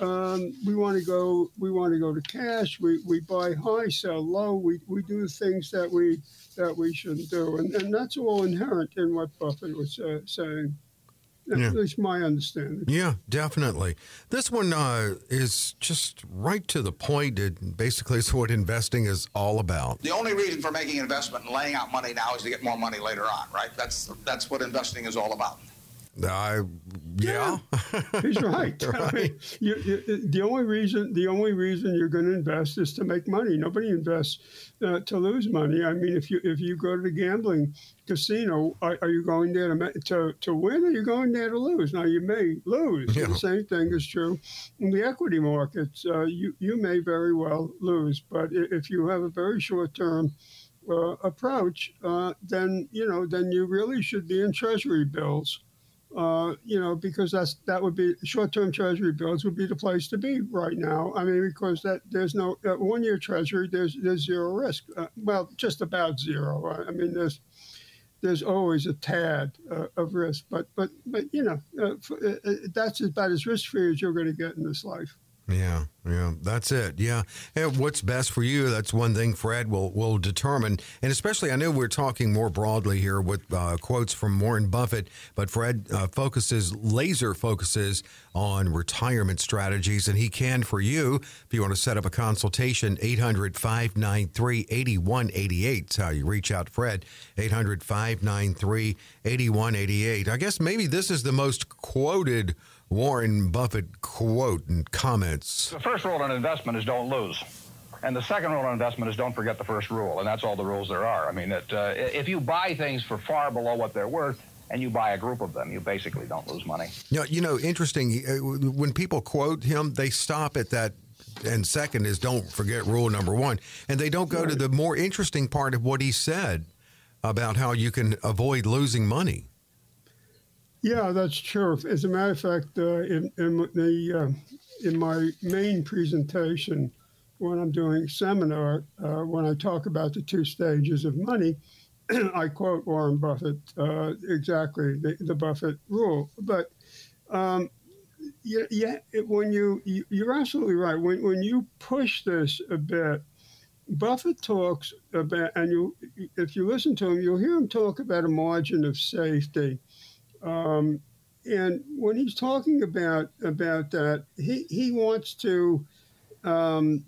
um, 0.00 0.52
we 0.66 0.74
want 0.74 0.98
to 0.98 1.04
go. 1.04 1.50
We 1.58 1.70
want 1.72 1.92
to 1.92 1.98
go 1.98 2.14
to 2.14 2.20
cash. 2.22 2.78
We, 2.80 3.00
we 3.04 3.20
buy 3.20 3.54
high, 3.54 3.88
sell 3.88 4.24
low. 4.24 4.54
We, 4.54 4.78
we 4.86 5.02
do 5.02 5.26
things 5.26 5.70
that 5.72 5.90
we 5.90 6.20
that 6.56 6.76
we 6.76 6.94
shouldn't 6.94 7.30
do, 7.30 7.58
and, 7.58 7.74
and 7.74 7.92
that's 7.92 8.16
all 8.16 8.44
inherent 8.44 8.90
in 8.96 9.14
what 9.14 9.36
Buffett 9.38 9.76
was 9.76 10.00
saying. 10.26 10.76
Yeah. 11.56 11.68
At 11.68 11.74
least 11.74 11.98
my 11.98 12.22
understanding. 12.22 12.84
Yeah, 12.86 13.14
definitely. 13.28 13.96
This 14.30 14.50
one 14.50 14.72
uh, 14.72 15.14
is 15.30 15.74
just 15.80 16.22
right 16.30 16.66
to 16.68 16.82
the 16.82 16.92
point. 16.92 17.38
It 17.38 17.76
basically 17.76 18.18
is 18.18 18.34
what 18.38 18.50
investing 18.50 19.06
is 19.06 19.28
all 19.34 19.58
about. 19.60 20.00
The 20.02 20.10
only 20.10 20.34
reason 20.34 20.60
for 20.60 20.70
making 20.70 20.98
an 20.98 21.04
investment 21.04 21.46
and 21.46 21.54
laying 21.54 21.74
out 21.74 21.90
money 21.90 22.12
now 22.12 22.34
is 22.34 22.42
to 22.42 22.50
get 22.50 22.62
more 22.62 22.76
money 22.76 22.98
later 22.98 23.24
on, 23.24 23.46
right? 23.54 23.70
That's 23.76 24.10
that's 24.24 24.50
what 24.50 24.62
investing 24.62 25.06
is 25.06 25.16
all 25.16 25.32
about. 25.32 25.60
I 26.24 26.62
yeah, 27.16 27.58
yeah. 27.72 28.02
he's 28.22 28.40
right. 28.40 28.82
right. 28.86 29.02
I 29.02 29.12
mean, 29.12 29.38
you, 29.60 29.74
you, 29.84 30.28
the 30.28 30.42
only 30.42 30.64
reason 30.64 31.12
the 31.12 31.26
only 31.26 31.52
reason 31.52 31.94
you're 31.94 32.08
going 32.08 32.26
to 32.26 32.34
invest 32.34 32.78
is 32.78 32.92
to 32.94 33.04
make 33.04 33.28
money. 33.28 33.56
Nobody 33.56 33.88
invests 33.88 34.38
uh, 34.84 35.00
to 35.00 35.16
lose 35.16 35.48
money. 35.48 35.84
I 35.84 35.92
mean, 35.92 36.16
if 36.16 36.30
you 36.30 36.40
if 36.44 36.60
you 36.60 36.76
go 36.76 36.96
to 36.96 37.02
the 37.02 37.10
gambling 37.10 37.74
casino, 38.06 38.76
are, 38.82 38.98
are 39.02 39.10
you 39.10 39.24
going 39.24 39.52
there 39.52 39.74
to, 39.76 39.92
to 40.00 40.32
to 40.40 40.54
win? 40.54 40.84
Or 40.84 40.88
are 40.88 40.90
you 40.90 41.04
going 41.04 41.32
there 41.32 41.50
to 41.50 41.58
lose? 41.58 41.92
Now 41.92 42.04
you 42.04 42.20
may 42.20 42.56
lose. 42.64 43.14
Yeah. 43.16 43.26
The 43.26 43.38
same 43.38 43.64
thing 43.64 43.92
is 43.92 44.06
true 44.06 44.38
in 44.80 44.90
the 44.90 45.04
equity 45.04 45.40
markets. 45.40 46.04
Uh, 46.06 46.22
you 46.22 46.54
you 46.58 46.80
may 46.80 46.98
very 47.00 47.34
well 47.34 47.70
lose, 47.80 48.20
but 48.20 48.50
if 48.52 48.90
you 48.90 49.06
have 49.08 49.22
a 49.22 49.28
very 49.28 49.60
short 49.60 49.94
term 49.94 50.32
uh, 50.88 51.16
approach, 51.22 51.92
uh, 52.02 52.34
then 52.42 52.88
you 52.92 53.08
know 53.08 53.26
then 53.26 53.50
you 53.52 53.66
really 53.66 54.02
should 54.02 54.26
be 54.28 54.40
in 54.40 54.52
treasury 54.52 55.04
bills 55.04 55.60
uh, 56.16 56.54
you 56.64 56.80
know, 56.80 56.94
because 56.94 57.30
that's 57.32 57.56
that 57.66 57.82
would 57.82 57.94
be 57.94 58.14
short-term 58.24 58.72
Treasury 58.72 59.12
bills 59.12 59.44
would 59.44 59.56
be 59.56 59.66
the 59.66 59.76
place 59.76 60.08
to 60.08 60.18
be 60.18 60.40
right 60.40 60.76
now. 60.76 61.12
I 61.14 61.24
mean, 61.24 61.46
because 61.46 61.82
that 61.82 62.00
there's 62.10 62.34
no 62.34 62.56
uh, 62.64 62.74
one-year 62.74 63.18
Treasury, 63.18 63.68
there's 63.70 63.96
there's 64.02 64.24
zero 64.24 64.52
risk. 64.52 64.84
Uh, 64.96 65.06
well, 65.16 65.50
just 65.56 65.82
about 65.82 66.18
zero. 66.18 66.84
I 66.86 66.90
mean, 66.90 67.12
there's 67.12 67.40
there's 68.20 68.42
always 68.42 68.86
a 68.86 68.94
tad 68.94 69.52
uh, 69.70 69.86
of 69.96 70.14
risk, 70.14 70.46
but 70.50 70.66
but 70.74 70.90
but 71.06 71.24
you 71.32 71.42
know, 71.42 71.58
uh, 71.80 71.94
uh, 72.26 72.52
that's 72.72 73.00
as 73.00 73.08
about 73.08 73.30
as 73.30 73.46
risk-free 73.46 73.92
as 73.92 74.00
you're 74.00 74.12
going 74.12 74.26
to 74.26 74.32
get 74.32 74.56
in 74.56 74.64
this 74.64 74.84
life. 74.84 75.16
Yeah, 75.50 75.84
yeah, 76.06 76.32
that's 76.42 76.70
it. 76.72 77.00
Yeah, 77.00 77.22
and 77.56 77.74
what's 77.78 78.02
best 78.02 78.32
for 78.32 78.42
you? 78.42 78.68
That's 78.68 78.92
one 78.92 79.14
thing 79.14 79.32
Fred 79.32 79.70
will 79.70 79.90
will 79.92 80.18
determine, 80.18 80.78
and 81.00 81.10
especially 81.10 81.50
I 81.50 81.56
know 81.56 81.70
we're 81.70 81.88
talking 81.88 82.34
more 82.34 82.50
broadly 82.50 83.00
here 83.00 83.22
with 83.22 83.50
uh, 83.52 83.78
quotes 83.80 84.12
from 84.12 84.38
Warren 84.40 84.68
Buffett, 84.68 85.08
but 85.34 85.48
Fred 85.48 85.86
uh, 85.90 86.08
focuses 86.08 86.76
laser 86.76 87.32
focuses 87.32 88.02
on 88.34 88.70
retirement 88.72 89.40
strategies, 89.40 90.06
and 90.06 90.18
he 90.18 90.28
can 90.28 90.62
for 90.62 90.82
you 90.82 91.14
if 91.16 91.46
you 91.50 91.62
want 91.62 91.74
to 91.74 91.80
set 91.80 91.96
up 91.96 92.04
a 92.04 92.10
consultation. 92.10 92.98
800-593-8188. 92.98 95.80
That's 95.80 95.96
how 95.96 96.10
you 96.10 96.26
reach 96.26 96.52
out, 96.52 96.68
Fred. 96.68 97.06
800-593-8188. 97.38 100.28
I 100.28 100.36
guess 100.36 100.60
maybe 100.60 100.86
this 100.86 101.10
is 101.10 101.22
the 101.22 101.32
most 101.32 101.70
quoted 101.70 102.54
Warren 102.90 103.50
Buffett 103.50 104.00
quote 104.00 104.66
and 104.68 104.90
comments. 104.90 105.70
The 105.70 105.80
first 105.80 106.04
rule 106.04 106.22
in 106.24 106.30
investment 106.30 106.78
is 106.78 106.84
don't 106.84 107.08
lose. 107.08 107.42
And 108.02 108.14
the 108.14 108.22
second 108.22 108.52
rule 108.52 108.64
in 108.66 108.72
investment 108.72 109.10
is 109.10 109.16
don't 109.16 109.34
forget 109.34 109.58
the 109.58 109.64
first 109.64 109.90
rule. 109.90 110.18
And 110.18 110.26
that's 110.26 110.44
all 110.44 110.56
the 110.56 110.64
rules 110.64 110.88
there 110.88 111.06
are. 111.06 111.28
I 111.28 111.32
mean, 111.32 111.48
that, 111.48 111.72
uh, 111.72 111.94
if 111.96 112.28
you 112.28 112.40
buy 112.40 112.74
things 112.74 113.02
for 113.02 113.18
far 113.18 113.50
below 113.50 113.74
what 113.74 113.92
they're 113.92 114.08
worth, 114.08 114.40
and 114.70 114.82
you 114.82 114.90
buy 114.90 115.12
a 115.12 115.18
group 115.18 115.40
of 115.40 115.54
them, 115.54 115.72
you 115.72 115.80
basically 115.80 116.26
don't 116.26 116.46
lose 116.46 116.66
money. 116.66 116.88
You 117.10 117.20
know, 117.20 117.24
you 117.24 117.40
know 117.40 117.58
interesting, 117.58 118.22
uh, 118.28 118.34
when 118.70 118.92
people 118.92 119.22
quote 119.22 119.64
him, 119.64 119.94
they 119.94 120.10
stop 120.10 120.58
at 120.58 120.70
that 120.70 120.92
and 121.44 121.66
second 121.66 122.06
is 122.06 122.18
don't 122.18 122.48
forget 122.50 122.84
rule 122.86 123.10
number 123.10 123.34
one. 123.34 123.60
And 123.88 123.98
they 123.98 124.10
don't 124.10 124.28
go 124.28 124.46
to 124.46 124.54
the 124.54 124.68
more 124.68 124.96
interesting 124.96 125.48
part 125.48 125.74
of 125.74 125.84
what 125.84 126.00
he 126.00 126.12
said 126.12 126.66
about 127.22 127.56
how 127.56 127.72
you 127.72 127.90
can 127.90 128.16
avoid 128.22 128.66
losing 128.66 129.06
money. 129.06 129.46
Yeah, 130.82 131.10
that's 131.12 131.36
true. 131.38 131.76
As 131.88 132.04
a 132.04 132.08
matter 132.08 132.32
of 132.32 132.40
fact, 132.40 132.78
uh, 132.78 133.00
in, 133.02 133.30
in, 133.36 133.56
the, 133.74 134.12
uh, 134.28 134.88
in 134.88 134.98
my 134.98 135.30
main 135.42 135.82
presentation, 135.82 136.92
when 137.38 137.58
I'm 137.58 137.72
doing 137.72 138.08
seminar, 138.08 138.84
uh, 139.02 139.22
when 139.24 139.44
I 139.44 139.54
talk 139.54 139.86
about 139.86 140.12
the 140.14 140.22
two 140.22 140.44
stages 140.44 141.04
of 141.04 141.16
money, 141.16 141.56
I 142.34 142.48
quote 142.48 142.86
Warren 142.86 143.16
Buffett 143.18 143.58
uh, 143.76 144.12
exactly 144.28 144.96
the, 144.98 145.16
the 145.20 145.34
Buffett 145.34 145.78
rule. 145.88 146.30
But 146.38 146.70
um, 147.30 147.70
yeah, 148.42 148.64
yeah 148.70 148.96
when 149.26 149.52
you, 149.52 149.82
you 149.84 150.04
you're 150.10 150.38
absolutely 150.38 150.74
right. 150.74 151.00
When 151.00 151.22
when 151.22 151.42
you 151.42 151.66
push 151.78 152.24
this 152.24 152.60
a 152.70 152.78
bit, 152.78 153.22
Buffett 153.88 154.42
talks 154.42 154.92
about, 155.14 155.50
and 155.56 155.70
you 155.72 155.96
if 156.36 156.56
you 156.56 156.66
listen 156.66 156.96
to 156.96 157.08
him, 157.08 157.20
you'll 157.22 157.38
hear 157.38 157.56
him 157.56 157.68
talk 157.68 158.00
about 158.00 158.24
a 158.24 158.28
margin 158.28 158.84
of 158.84 158.96
safety. 158.98 159.78
Um, 160.42 161.00
and 161.44 161.82
when 161.96 162.16
he's 162.16 162.34
talking 162.34 162.82
about 162.82 163.30
about 163.42 163.90
that, 163.92 164.24
he 164.36 164.66
he 164.70 164.92
wants 164.92 165.34
to. 165.36 165.86
Um, 166.44 167.04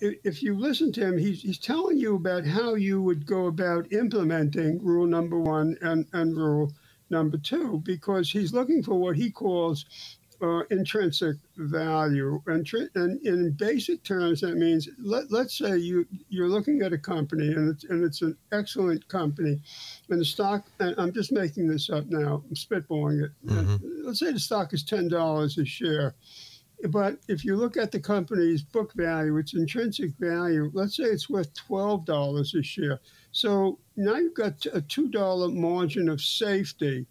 if 0.00 0.42
you 0.42 0.56
listen 0.56 0.92
to 0.92 1.00
him, 1.00 1.18
he's, 1.18 1.42
he's 1.42 1.58
telling 1.58 1.98
you 1.98 2.16
about 2.16 2.46
how 2.46 2.74
you 2.74 3.02
would 3.02 3.26
go 3.26 3.46
about 3.46 3.92
implementing 3.92 4.78
rule 4.84 5.06
number 5.06 5.38
one 5.38 5.76
and, 5.82 6.06
and 6.12 6.36
rule 6.36 6.72
number 7.10 7.38
two, 7.38 7.80
because 7.84 8.30
he's 8.30 8.52
looking 8.52 8.82
for 8.82 8.94
what 8.94 9.16
he 9.16 9.30
calls 9.30 9.84
uh, 10.40 10.62
intrinsic 10.70 11.36
value. 11.56 12.40
And, 12.46 12.68
and, 12.94 13.26
in 13.26 13.50
basic 13.52 14.02
terms, 14.04 14.40
that 14.40 14.56
means 14.56 14.88
let, 14.98 15.30
let's 15.30 15.56
say 15.56 15.76
you, 15.76 16.06
you're 16.28 16.48
looking 16.48 16.82
at 16.82 16.92
a 16.92 16.98
company 16.98 17.48
and 17.48 17.70
it's, 17.70 17.84
and 17.84 18.04
it's 18.04 18.22
an 18.22 18.36
excellent 18.52 19.06
company, 19.08 19.60
and 20.10 20.20
the 20.20 20.24
stock, 20.24 20.64
and 20.80 20.94
I'm 20.98 21.12
just 21.12 21.32
making 21.32 21.68
this 21.68 21.90
up 21.90 22.06
now, 22.06 22.42
I'm 22.48 22.54
spitballing 22.54 23.24
it. 23.24 23.32
Mm-hmm. 23.46 24.06
Let's 24.06 24.20
say 24.20 24.32
the 24.32 24.40
stock 24.40 24.72
is 24.72 24.84
$10 24.84 25.58
a 25.58 25.64
share. 25.64 26.14
But 26.90 27.18
if 27.26 27.44
you 27.44 27.56
look 27.56 27.76
at 27.76 27.90
the 27.90 27.98
company's 27.98 28.62
book 28.62 28.92
value, 28.94 29.36
its 29.38 29.54
intrinsic 29.54 30.12
value, 30.20 30.70
let's 30.72 30.96
say 30.96 31.04
it's 31.04 31.28
worth 31.28 31.52
$12 31.54 32.54
a 32.54 32.62
share. 32.62 33.00
So 33.32 33.80
now 33.96 34.14
you've 34.14 34.34
got 34.34 34.64
a 34.66 34.80
$2 34.80 35.54
margin 35.54 36.08
of 36.08 36.20
safety. 36.20 37.06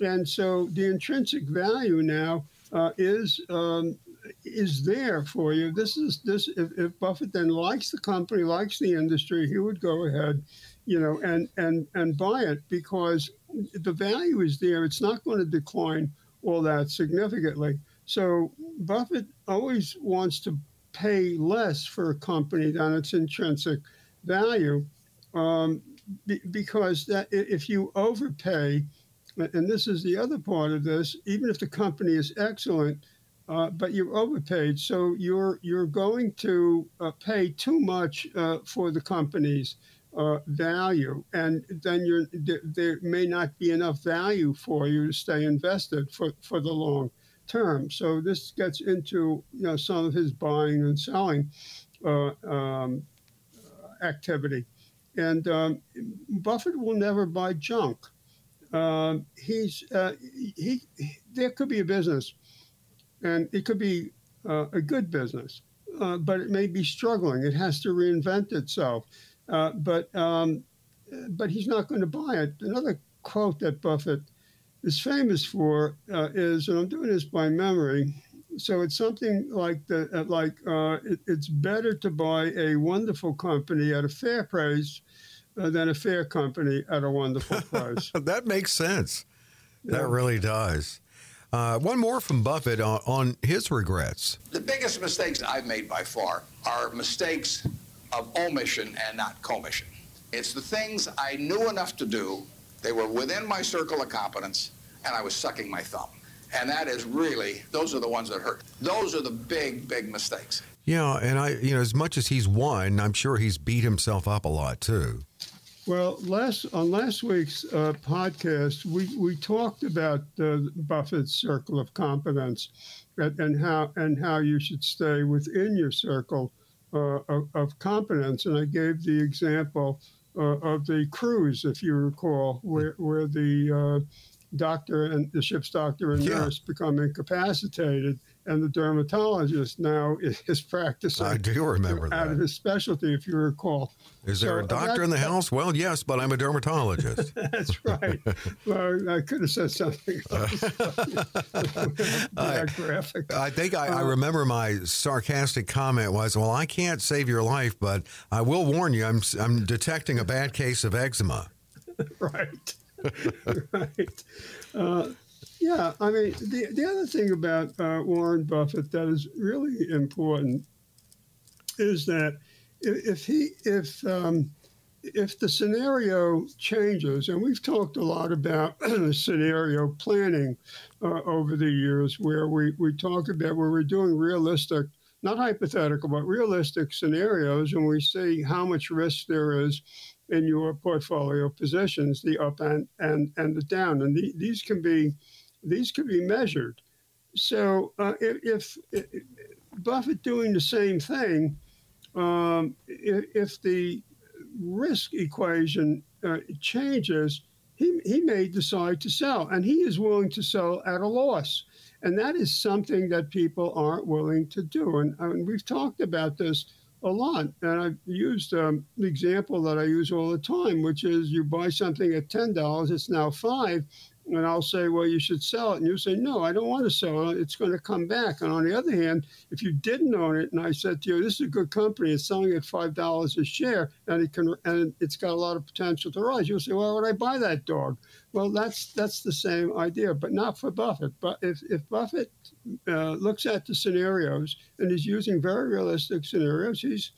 And 0.00 0.28
so 0.28 0.66
the 0.72 0.86
intrinsic 0.86 1.44
value 1.44 2.02
now 2.02 2.44
uh, 2.74 2.90
is 2.98 3.40
um, 3.50 3.96
is 4.44 4.84
there 4.84 5.24
for 5.24 5.52
you. 5.52 5.72
This 5.72 5.96
is 5.96 6.20
this. 6.24 6.48
If, 6.48 6.70
if, 6.76 6.98
Buffett 6.98 7.32
then 7.32 7.48
likes 7.48 7.90
the 7.90 7.98
company, 7.98 8.42
likes 8.42 8.78
the 8.78 8.92
industry, 8.92 9.48
he 9.48 9.58
would 9.58 9.80
go 9.80 10.06
ahead, 10.06 10.42
you 10.84 11.00
know, 11.00 11.20
and 11.22 11.48
and 11.56 11.86
and 11.94 12.18
buy 12.18 12.42
it 12.42 12.58
because 12.68 13.30
the 13.74 13.92
value 13.92 14.40
is 14.40 14.58
there. 14.58 14.84
It's 14.84 15.00
not 15.00 15.24
going 15.24 15.38
to 15.38 15.44
decline 15.44 16.10
all 16.42 16.60
that 16.62 16.90
significantly. 16.90 17.78
So 18.06 18.52
Buffett 18.80 19.26
always 19.48 19.96
wants 20.00 20.40
to 20.40 20.58
pay 20.92 21.36
less 21.38 21.86
for 21.86 22.10
a 22.10 22.14
company 22.16 22.70
than 22.72 22.94
its 22.94 23.14
intrinsic 23.14 23.80
value, 24.24 24.84
um, 25.34 25.80
be, 26.26 26.40
because 26.50 27.06
that 27.06 27.28
if 27.30 27.68
you 27.68 27.92
overpay 27.94 28.84
and 29.36 29.68
this 29.68 29.86
is 29.86 30.02
the 30.02 30.16
other 30.16 30.38
part 30.38 30.72
of 30.72 30.84
this, 30.84 31.16
even 31.26 31.50
if 31.50 31.58
the 31.58 31.66
company 31.66 32.12
is 32.12 32.32
excellent, 32.36 33.04
uh, 33.48 33.70
but 33.70 33.92
you're 33.92 34.16
overpaid, 34.16 34.78
so 34.78 35.14
you're 35.18 35.58
you're 35.62 35.86
going 35.86 36.32
to 36.34 36.88
uh, 37.00 37.10
pay 37.22 37.50
too 37.50 37.78
much 37.78 38.26
uh, 38.34 38.58
for 38.64 38.90
the 38.90 39.00
company's 39.00 39.76
uh, 40.16 40.38
value, 40.46 41.22
and 41.34 41.64
then 41.82 42.06
you're 42.06 42.26
there, 42.32 42.60
there, 42.64 42.98
may 43.02 43.26
not 43.26 43.58
be 43.58 43.70
enough 43.70 44.02
value 44.02 44.54
for 44.54 44.86
you 44.86 45.08
to 45.08 45.12
stay 45.12 45.44
invested 45.44 46.10
for, 46.10 46.32
for 46.40 46.60
the 46.60 46.72
long 46.72 47.10
term. 47.46 47.90
So 47.90 48.20
this 48.20 48.52
gets 48.52 48.80
into 48.80 49.44
you 49.52 49.62
know 49.62 49.76
some 49.76 50.06
of 50.06 50.14
his 50.14 50.32
buying 50.32 50.82
and 50.82 50.98
selling 50.98 51.50
uh, 52.02 52.30
um, 52.48 53.02
activity, 54.02 54.64
and 55.18 55.46
um, 55.48 55.82
Buffett 56.28 56.78
will 56.78 56.96
never 56.96 57.26
buy 57.26 57.52
junk. 57.52 58.06
Um, 58.74 59.26
he's 59.36 59.84
uh, 59.94 60.12
he, 60.20 60.82
he, 60.96 61.18
there 61.32 61.50
could 61.50 61.68
be 61.68 61.78
a 61.80 61.84
business, 61.84 62.34
and 63.22 63.48
it 63.52 63.64
could 63.64 63.78
be 63.78 64.10
uh, 64.48 64.66
a 64.72 64.82
good 64.82 65.10
business, 65.10 65.62
uh, 66.00 66.18
but 66.18 66.40
it 66.40 66.50
may 66.50 66.66
be 66.66 66.82
struggling. 66.82 67.44
It 67.44 67.54
has 67.54 67.80
to 67.82 67.90
reinvent 67.90 68.52
itself, 68.52 69.04
uh, 69.48 69.72
but 69.72 70.14
um, 70.16 70.64
but 71.30 71.50
he's 71.50 71.68
not 71.68 71.86
going 71.88 72.00
to 72.00 72.08
buy 72.08 72.34
it. 72.34 72.54
Another 72.62 73.00
quote 73.22 73.60
that 73.60 73.80
Buffett 73.80 74.22
is 74.82 75.00
famous 75.00 75.44
for 75.44 75.96
uh, 76.12 76.30
is, 76.34 76.66
and 76.68 76.78
I'm 76.78 76.88
doing 76.88 77.08
this 77.10 77.24
by 77.24 77.48
memory. 77.50 78.12
So 78.56 78.82
it's 78.82 78.96
something 78.96 79.48
like 79.50 79.86
the 79.86 80.08
uh, 80.12 80.24
like 80.24 80.54
it, 81.04 81.20
it's 81.28 81.48
better 81.48 81.94
to 81.94 82.10
buy 82.10 82.52
a 82.56 82.74
wonderful 82.74 83.34
company 83.34 83.94
at 83.94 84.04
a 84.04 84.08
fair 84.08 84.44
price 84.44 85.00
than 85.56 85.88
a 85.88 85.94
fair 85.94 86.24
company 86.24 86.84
at 86.88 87.04
a 87.04 87.10
wonderful 87.10 87.60
price. 87.62 88.10
that 88.14 88.46
makes 88.46 88.72
sense. 88.72 89.24
Yeah. 89.84 89.98
That 89.98 90.08
really 90.08 90.38
does. 90.38 91.00
Uh, 91.52 91.78
one 91.78 91.98
more 91.98 92.20
from 92.20 92.42
Buffett 92.42 92.80
on, 92.80 93.00
on, 93.06 93.36
his 93.42 93.70
regrets. 93.70 94.38
The 94.50 94.60
biggest 94.60 95.00
mistakes 95.00 95.40
I've 95.42 95.66
made 95.66 95.88
by 95.88 96.02
far 96.02 96.42
are 96.66 96.90
mistakes 96.90 97.66
of 98.12 98.34
omission 98.36 98.96
and 99.06 99.16
not 99.16 99.40
commission. 99.42 99.86
It's 100.32 100.52
the 100.52 100.60
things 100.60 101.08
I 101.16 101.36
knew 101.36 101.68
enough 101.70 101.96
to 101.98 102.06
do, 102.06 102.42
they 102.82 102.90
were 102.90 103.06
within 103.06 103.46
my 103.46 103.62
circle 103.62 104.02
of 104.02 104.08
competence, 104.08 104.72
and 105.04 105.14
I 105.14 105.22
was 105.22 105.34
sucking 105.34 105.70
my 105.70 105.80
thumb. 105.80 106.08
And 106.52 106.68
that 106.68 106.88
is 106.88 107.04
really, 107.04 107.62
those 107.70 107.94
are 107.94 108.00
the 108.00 108.08
ones 108.08 108.28
that 108.30 108.40
hurt. 108.40 108.62
Those 108.80 109.14
are 109.14 109.22
the 109.22 109.30
big, 109.30 109.86
big 109.86 110.10
mistakes. 110.10 110.62
Yeah, 110.84 111.16
and 111.16 111.38
I, 111.38 111.50
you 111.50 111.74
know, 111.74 111.80
as 111.80 111.94
much 111.94 112.18
as 112.18 112.28
he's 112.28 112.46
won, 112.46 113.00
I'm 113.00 113.14
sure 113.14 113.36
he's 113.36 113.56
beat 113.56 113.84
himself 113.84 114.28
up 114.28 114.44
a 114.44 114.48
lot 114.48 114.80
too. 114.80 115.20
Well, 115.86 116.16
last 116.22 116.66
on 116.72 116.90
last 116.90 117.22
week's 117.22 117.64
uh, 117.72 117.92
podcast, 118.06 118.86
we, 118.86 119.14
we 119.16 119.36
talked 119.36 119.82
about 119.82 120.22
uh, 120.40 120.58
Buffett's 120.76 121.34
circle 121.34 121.78
of 121.78 121.92
competence, 121.92 122.70
and, 123.18 123.38
and, 123.38 123.60
how 123.60 123.92
and 123.96 124.18
how 124.18 124.38
you 124.38 124.58
should 124.58 124.82
stay 124.82 125.24
within 125.24 125.76
your 125.76 125.90
circle 125.90 126.52
uh, 126.94 127.18
of, 127.28 127.48
of, 127.54 127.78
competence. 127.78 128.46
And 128.46 128.56
I 128.56 128.64
gave 128.64 129.02
the 129.02 129.20
example 129.20 130.00
uh, 130.38 130.58
of 130.58 130.86
the 130.86 131.06
cruise, 131.10 131.66
if 131.66 131.82
you 131.82 131.94
recall, 131.94 132.60
where 132.62 132.94
where 132.96 133.26
the 133.26 134.00
uh, 134.02 134.04
doctor 134.56 135.06
and 135.06 135.30
the 135.32 135.42
ship's 135.42 135.68
doctor 135.68 136.12
and 136.12 136.22
yeah. 136.22 136.36
nurse 136.36 136.58
become 136.58 136.98
incapacitated 136.98 138.18
and 138.46 138.62
the 138.62 138.68
dermatologist 138.68 139.78
now 139.78 140.16
is 140.20 140.60
practicing. 140.60 141.26
I 141.26 141.36
do 141.36 141.64
remember 141.64 142.06
out 142.06 142.10
that. 142.10 142.18
Out 142.18 142.32
of 142.32 142.38
his 142.38 142.54
specialty, 142.54 143.14
if 143.14 143.26
you 143.26 143.36
recall. 143.36 143.92
Is 144.26 144.40
there 144.40 144.58
so, 144.60 144.64
a 144.64 144.68
doctor 144.68 145.02
in 145.02 145.10
the 145.10 145.18
house? 145.18 145.52
Well, 145.52 145.74
yes, 145.76 146.02
but 146.02 146.20
I'm 146.20 146.32
a 146.32 146.36
dermatologist. 146.36 147.34
That's 147.52 147.84
right. 147.84 148.20
well, 148.66 149.10
I 149.10 149.20
could 149.20 149.42
have 149.42 149.50
said 149.50 149.70
something 149.70 150.20
else. 150.30 150.62
I, 152.36 152.64
graphic. 152.76 153.32
I 153.32 153.50
think 153.50 153.74
I, 153.74 153.88
uh, 153.88 153.98
I 153.98 154.00
remember 154.02 154.44
my 154.44 154.78
sarcastic 154.84 155.66
comment 155.66 156.12
was, 156.12 156.36
"Well, 156.36 156.50
I 156.50 156.66
can't 156.66 157.02
save 157.02 157.28
your 157.28 157.42
life, 157.42 157.78
but 157.78 158.06
I 158.30 158.42
will 158.42 158.64
warn 158.64 158.92
you. 158.92 159.04
I'm 159.04 159.20
I'm 159.38 159.64
detecting 159.64 160.18
a 160.18 160.24
bad 160.24 160.52
case 160.52 160.84
of 160.84 160.94
eczema." 160.94 161.50
right. 162.18 162.74
right. 163.72 164.24
Uh, 164.74 165.08
yeah, 165.64 165.94
I 165.98 166.10
mean, 166.10 166.32
the, 166.32 166.66
the 166.72 166.84
other 166.84 167.06
thing 167.06 167.32
about 167.32 167.72
uh, 167.80 168.02
Warren 168.04 168.44
Buffett 168.44 168.92
that 168.92 169.08
is 169.08 169.28
really 169.34 169.88
important 169.90 170.62
is 171.78 172.04
that 172.04 172.36
if 172.82 173.24
he 173.24 173.52
if 173.64 174.06
um, 174.06 174.50
if 175.02 175.38
the 175.38 175.48
scenario 175.48 176.46
changes, 176.58 177.30
and 177.30 177.40
we've 177.42 177.62
talked 177.62 177.96
a 177.96 178.04
lot 178.04 178.30
about 178.30 178.76
scenario 179.12 179.88
planning 179.98 180.54
uh, 181.00 181.22
over 181.22 181.56
the 181.56 181.70
years, 181.70 182.20
where 182.20 182.48
we, 182.48 182.74
we 182.78 182.94
talk 182.94 183.30
about 183.30 183.56
where 183.56 183.70
we're 183.70 183.82
doing 183.84 184.14
realistic, 184.14 184.86
not 185.22 185.38
hypothetical, 185.38 186.10
but 186.10 186.24
realistic 186.24 186.92
scenarios, 186.92 187.72
and 187.72 187.86
we 187.86 188.00
see 188.00 188.42
how 188.42 188.66
much 188.66 188.90
risk 188.90 189.26
there 189.26 189.60
is 189.60 189.80
in 190.28 190.46
your 190.46 190.74
portfolio 190.74 191.48
positions, 191.48 192.20
the 192.22 192.38
up 192.38 192.60
and, 192.60 192.86
and, 192.98 193.30
and 193.38 193.56
the 193.56 193.62
down. 193.62 194.02
And 194.02 194.14
the, 194.14 194.32
these 194.36 194.62
can 194.62 194.82
be 194.82 195.12
these 195.64 195.92
could 195.92 196.08
be 196.08 196.26
measured. 196.26 196.80
So 197.36 197.92
uh, 197.98 198.14
if, 198.20 198.76
if, 198.92 199.16
Buffett 199.78 200.22
doing 200.22 200.52
the 200.52 200.60
same 200.60 201.00
thing, 201.00 201.56
um, 202.14 202.76
if, 202.86 203.24
if, 203.34 203.62
the 203.62 204.02
risk 204.60 205.14
equation 205.14 206.02
uh, 206.22 206.38
changes, 206.60 207.42
he, 207.74 208.00
he 208.04 208.20
may 208.20 208.46
decide 208.46 209.00
to 209.00 209.10
sell, 209.10 209.48
and 209.48 209.64
he 209.64 209.82
is 209.82 209.98
willing 209.98 210.30
to 210.30 210.42
sell 210.42 210.80
at 210.86 211.00
a 211.00 211.08
loss. 211.08 211.64
And 212.02 212.16
that 212.18 212.36
is 212.36 212.54
something 212.54 213.08
that 213.08 213.30
people 213.30 213.72
aren't 213.74 214.06
willing 214.06 214.46
to 214.50 214.62
do. 214.62 214.98
And, 214.98 215.16
and 215.18 215.46
we've 215.46 215.64
talked 215.64 216.00
about 216.00 216.38
this 216.38 216.66
a 217.02 217.08
lot. 217.08 217.46
And 217.62 217.80
I've 217.80 217.98
used 218.06 218.54
um, 218.54 218.84
example 218.98 219.60
that 219.62 219.78
I 219.78 219.84
use 219.84 220.12
all 220.12 220.30
the 220.30 220.38
time, 220.38 220.82
which 220.82 221.04
is 221.04 221.30
you 221.30 221.44
buy 221.44 221.68
something 221.68 222.14
at 222.14 222.28
$10, 222.28 222.90
it's 222.90 223.10
now 223.10 223.30
five 223.30 223.84
and 224.26 224.46
I'll 224.46 224.62
say, 224.62 224.88
well, 224.88 225.06
you 225.06 225.20
should 225.20 225.42
sell 225.42 225.72
it. 225.72 225.78
And 225.78 225.86
you 225.86 225.98
say, 225.98 226.14
no, 226.14 226.42
I 226.42 226.52
don't 226.52 226.68
want 226.68 226.84
to 226.84 226.90
sell 226.90 227.30
it. 227.30 227.38
It's 227.38 227.56
going 227.56 227.72
to 227.72 227.78
come 227.78 228.06
back. 228.06 228.40
And 228.40 228.52
on 228.52 228.64
the 228.64 228.76
other 228.76 228.90
hand, 228.90 229.26
if 229.50 229.62
you 229.62 229.72
didn't 229.72 230.14
own 230.14 230.36
it 230.36 230.52
and 230.52 230.60
I 230.60 230.72
said 230.72 231.02
to 231.02 231.10
you, 231.10 231.22
this 231.22 231.34
is 231.34 231.46
a 231.46 231.50
good 231.50 231.70
company, 231.70 232.12
it's 232.12 232.26
selling 232.26 232.52
at 232.52 232.62
$5 232.62 233.38
a 233.38 233.44
share 233.44 233.90
and 234.06 234.22
it 234.22 234.32
can, 234.32 234.54
and 234.64 234.94
it's 235.00 235.16
got 235.16 235.30
a 235.30 235.34
lot 235.34 235.56
of 235.56 235.66
potential 235.66 236.10
to 236.12 236.20
rise, 236.20 236.48
you'll 236.48 236.60
say, 236.60 236.72
why 236.72 236.92
would 236.92 237.06
I 237.06 237.12
buy 237.12 237.38
that 237.38 237.66
dog? 237.66 237.98
Well, 238.32 238.50
that's, 238.50 238.92
that's 238.92 239.22
the 239.22 239.32
same 239.32 239.76
idea, 239.76 240.14
but 240.14 240.32
not 240.32 240.58
for 240.58 240.70
Buffett. 240.70 241.12
But 241.20 241.38
if, 241.42 241.60
if 241.68 241.88
Buffett 241.88 242.32
uh, 242.88 243.12
looks 243.12 243.46
at 243.46 243.66
the 243.66 243.74
scenarios 243.74 244.56
and 244.78 244.90
is 244.90 245.06
using 245.06 245.40
very 245.40 245.68
realistic 245.68 246.24
scenarios, 246.24 246.80
he's, 246.80 247.12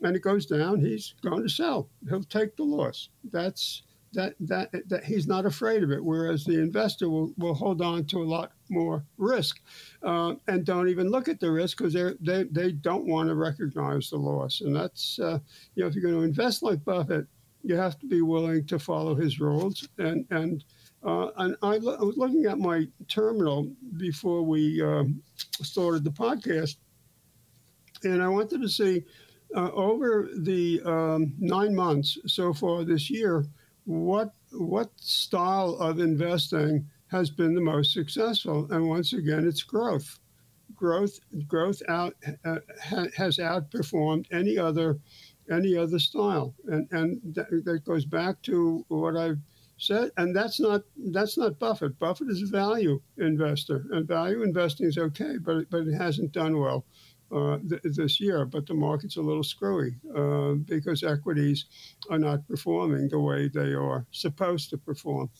and 0.00 0.16
it 0.16 0.22
goes 0.22 0.46
down, 0.46 0.80
he's 0.80 1.14
going 1.22 1.42
to 1.42 1.48
sell. 1.48 1.88
He'll 2.08 2.24
take 2.24 2.56
the 2.56 2.64
loss. 2.64 3.08
That's, 3.24 3.82
that 4.12 4.34
that 4.40 4.70
that 4.88 5.04
he's 5.04 5.26
not 5.26 5.46
afraid 5.46 5.82
of 5.82 5.90
it, 5.90 6.04
whereas 6.04 6.44
the 6.44 6.58
investor 6.58 7.08
will, 7.08 7.32
will 7.38 7.54
hold 7.54 7.80
on 7.80 8.04
to 8.06 8.22
a 8.22 8.24
lot 8.24 8.52
more 8.68 9.04
risk 9.16 9.60
uh, 10.02 10.34
and 10.48 10.64
don't 10.64 10.88
even 10.88 11.08
look 11.08 11.28
at 11.28 11.40
the 11.40 11.50
risk 11.50 11.78
because 11.78 11.94
they 12.20 12.44
they 12.44 12.72
don't 12.72 13.06
want 13.06 13.28
to 13.28 13.34
recognize 13.34 14.10
the 14.10 14.16
loss. 14.16 14.60
And 14.60 14.74
that's 14.74 15.18
uh, 15.18 15.38
you 15.74 15.82
know 15.82 15.88
if 15.88 15.94
you're 15.94 16.02
going 16.02 16.14
to 16.14 16.22
invest 16.22 16.62
like 16.62 16.84
Buffett, 16.84 17.26
you 17.62 17.76
have 17.76 17.98
to 18.00 18.06
be 18.06 18.22
willing 18.22 18.66
to 18.66 18.78
follow 18.78 19.14
his 19.14 19.40
rules. 19.40 19.88
And 19.98 20.26
and 20.30 20.64
uh, 21.04 21.30
and 21.38 21.56
I, 21.62 21.78
lo- 21.78 21.96
I, 21.98 22.04
was 22.04 22.16
looking 22.16 22.46
at 22.46 22.58
my 22.58 22.86
terminal 23.08 23.68
before 23.96 24.42
we 24.42 24.80
um, 24.82 25.20
started 25.62 26.04
the 26.04 26.10
podcast, 26.10 26.76
and 28.04 28.22
I 28.22 28.28
wanted 28.28 28.62
to 28.62 28.68
see. 28.68 29.04
Uh, 29.54 29.70
over 29.72 30.30
the 30.38 30.80
um, 30.86 31.34
nine 31.38 31.74
months 31.74 32.16
so 32.24 32.54
far 32.54 32.84
this 32.84 33.10
year, 33.10 33.44
what 33.84 34.32
what 34.52 34.90
style 34.96 35.76
of 35.80 35.98
investing 35.98 36.88
has 37.08 37.30
been 37.30 37.54
the 37.54 37.60
most 37.60 37.92
successful? 37.92 38.66
And 38.70 38.88
once 38.88 39.12
again, 39.12 39.46
it's 39.46 39.62
growth. 39.62 40.18
Growth 40.74 41.20
growth 41.46 41.82
out 41.88 42.14
uh, 42.44 42.58
has 43.16 43.38
outperformed 43.38 44.26
any 44.32 44.58
other 44.58 44.98
any 45.50 45.76
other 45.76 45.98
style, 45.98 46.54
and 46.66 46.88
and 46.92 47.20
that, 47.34 47.48
that 47.64 47.84
goes 47.84 48.04
back 48.04 48.40
to 48.42 48.84
what 48.88 49.16
I've 49.16 49.38
said. 49.76 50.10
And 50.16 50.34
that's 50.34 50.58
not 50.60 50.82
that's 51.12 51.36
not 51.36 51.58
Buffett. 51.58 51.98
Buffett 51.98 52.30
is 52.30 52.42
a 52.42 52.46
value 52.46 53.00
investor, 53.18 53.84
and 53.90 54.06
value 54.06 54.42
investing 54.42 54.86
is 54.86 54.98
okay, 54.98 55.36
but 55.38 55.68
but 55.70 55.86
it 55.86 55.94
hasn't 55.94 56.32
done 56.32 56.58
well 56.58 56.84
th- 57.68 57.82
this 57.82 58.20
year, 58.20 58.44
but 58.44 58.66
the 58.66 58.74
market's 58.74 59.16
a 59.16 59.22
little 59.22 59.42
screwy 59.42 59.94
uh, 60.16 60.52
because 60.66 61.02
equities 61.02 61.66
are 62.10 62.18
not 62.18 62.46
performing 62.46 63.08
the 63.08 63.18
way 63.18 63.48
they 63.48 63.72
are 63.72 64.06
supposed 64.10 64.70
to 64.70 64.78
perform. 64.78 65.30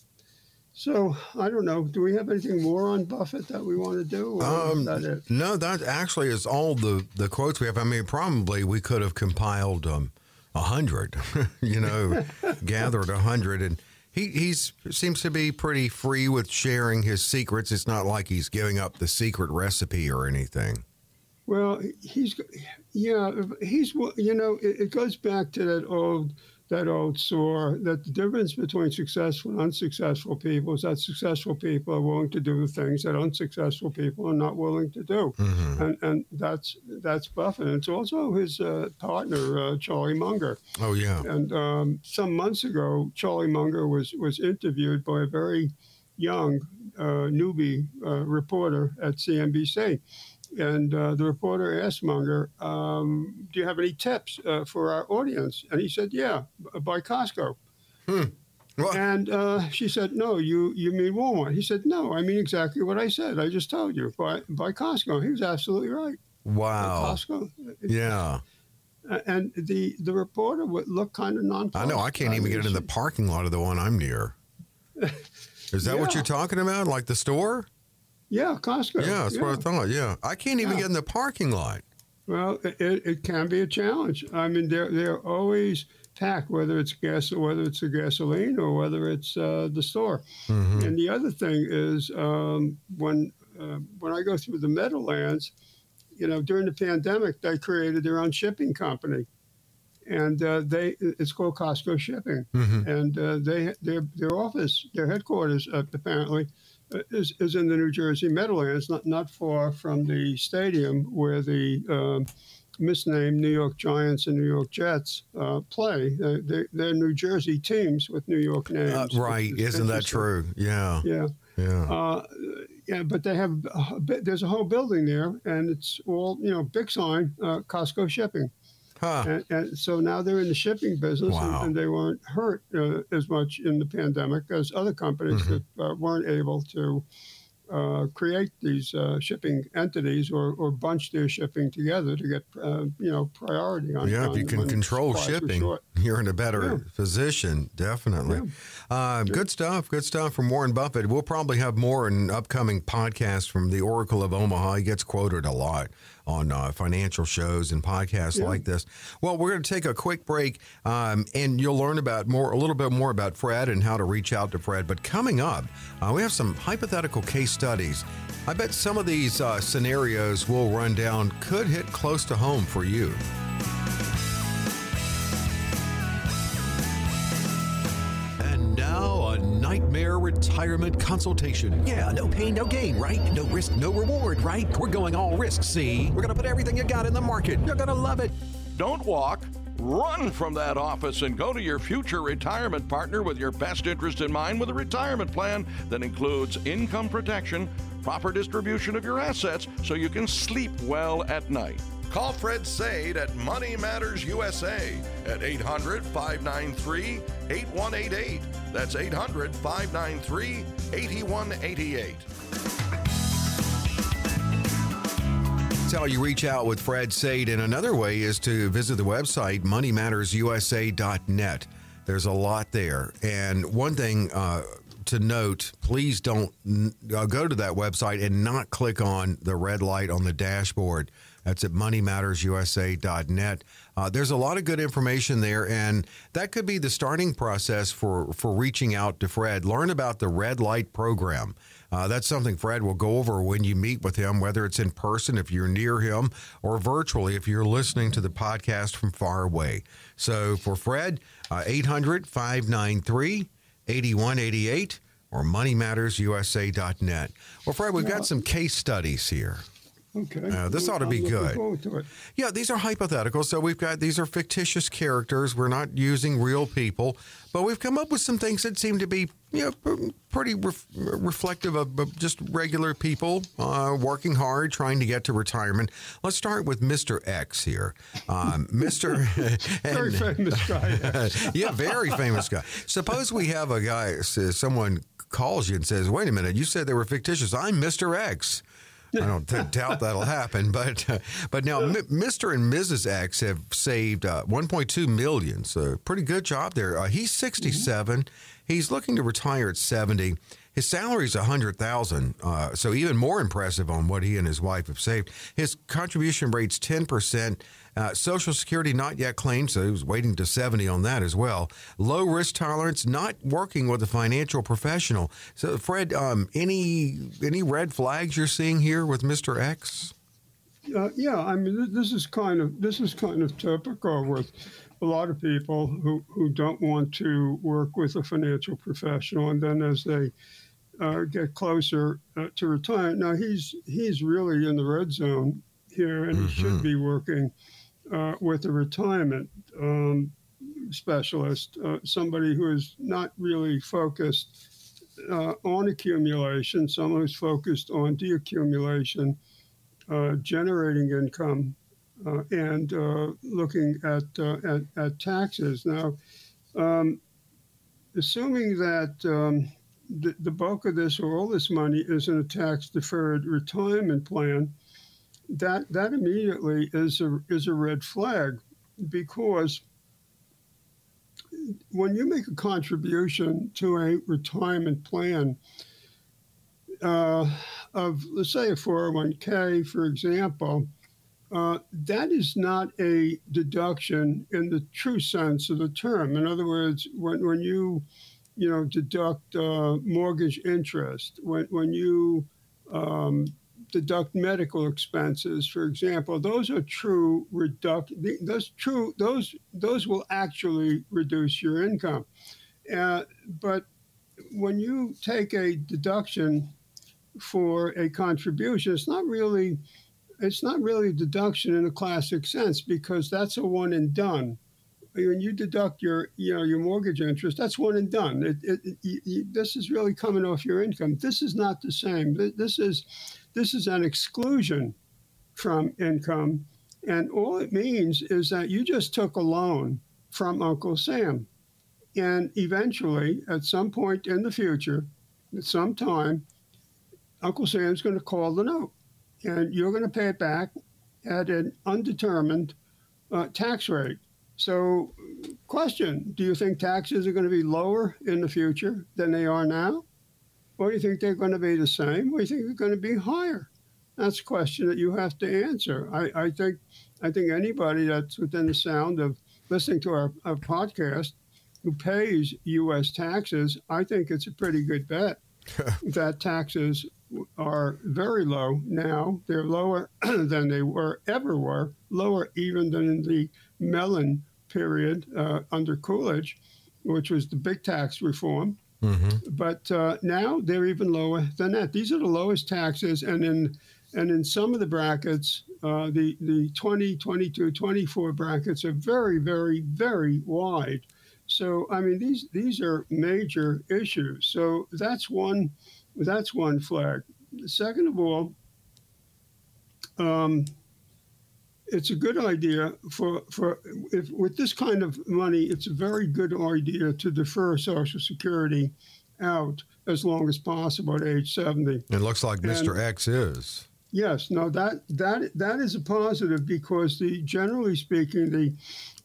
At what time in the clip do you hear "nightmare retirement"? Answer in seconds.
179.72-181.00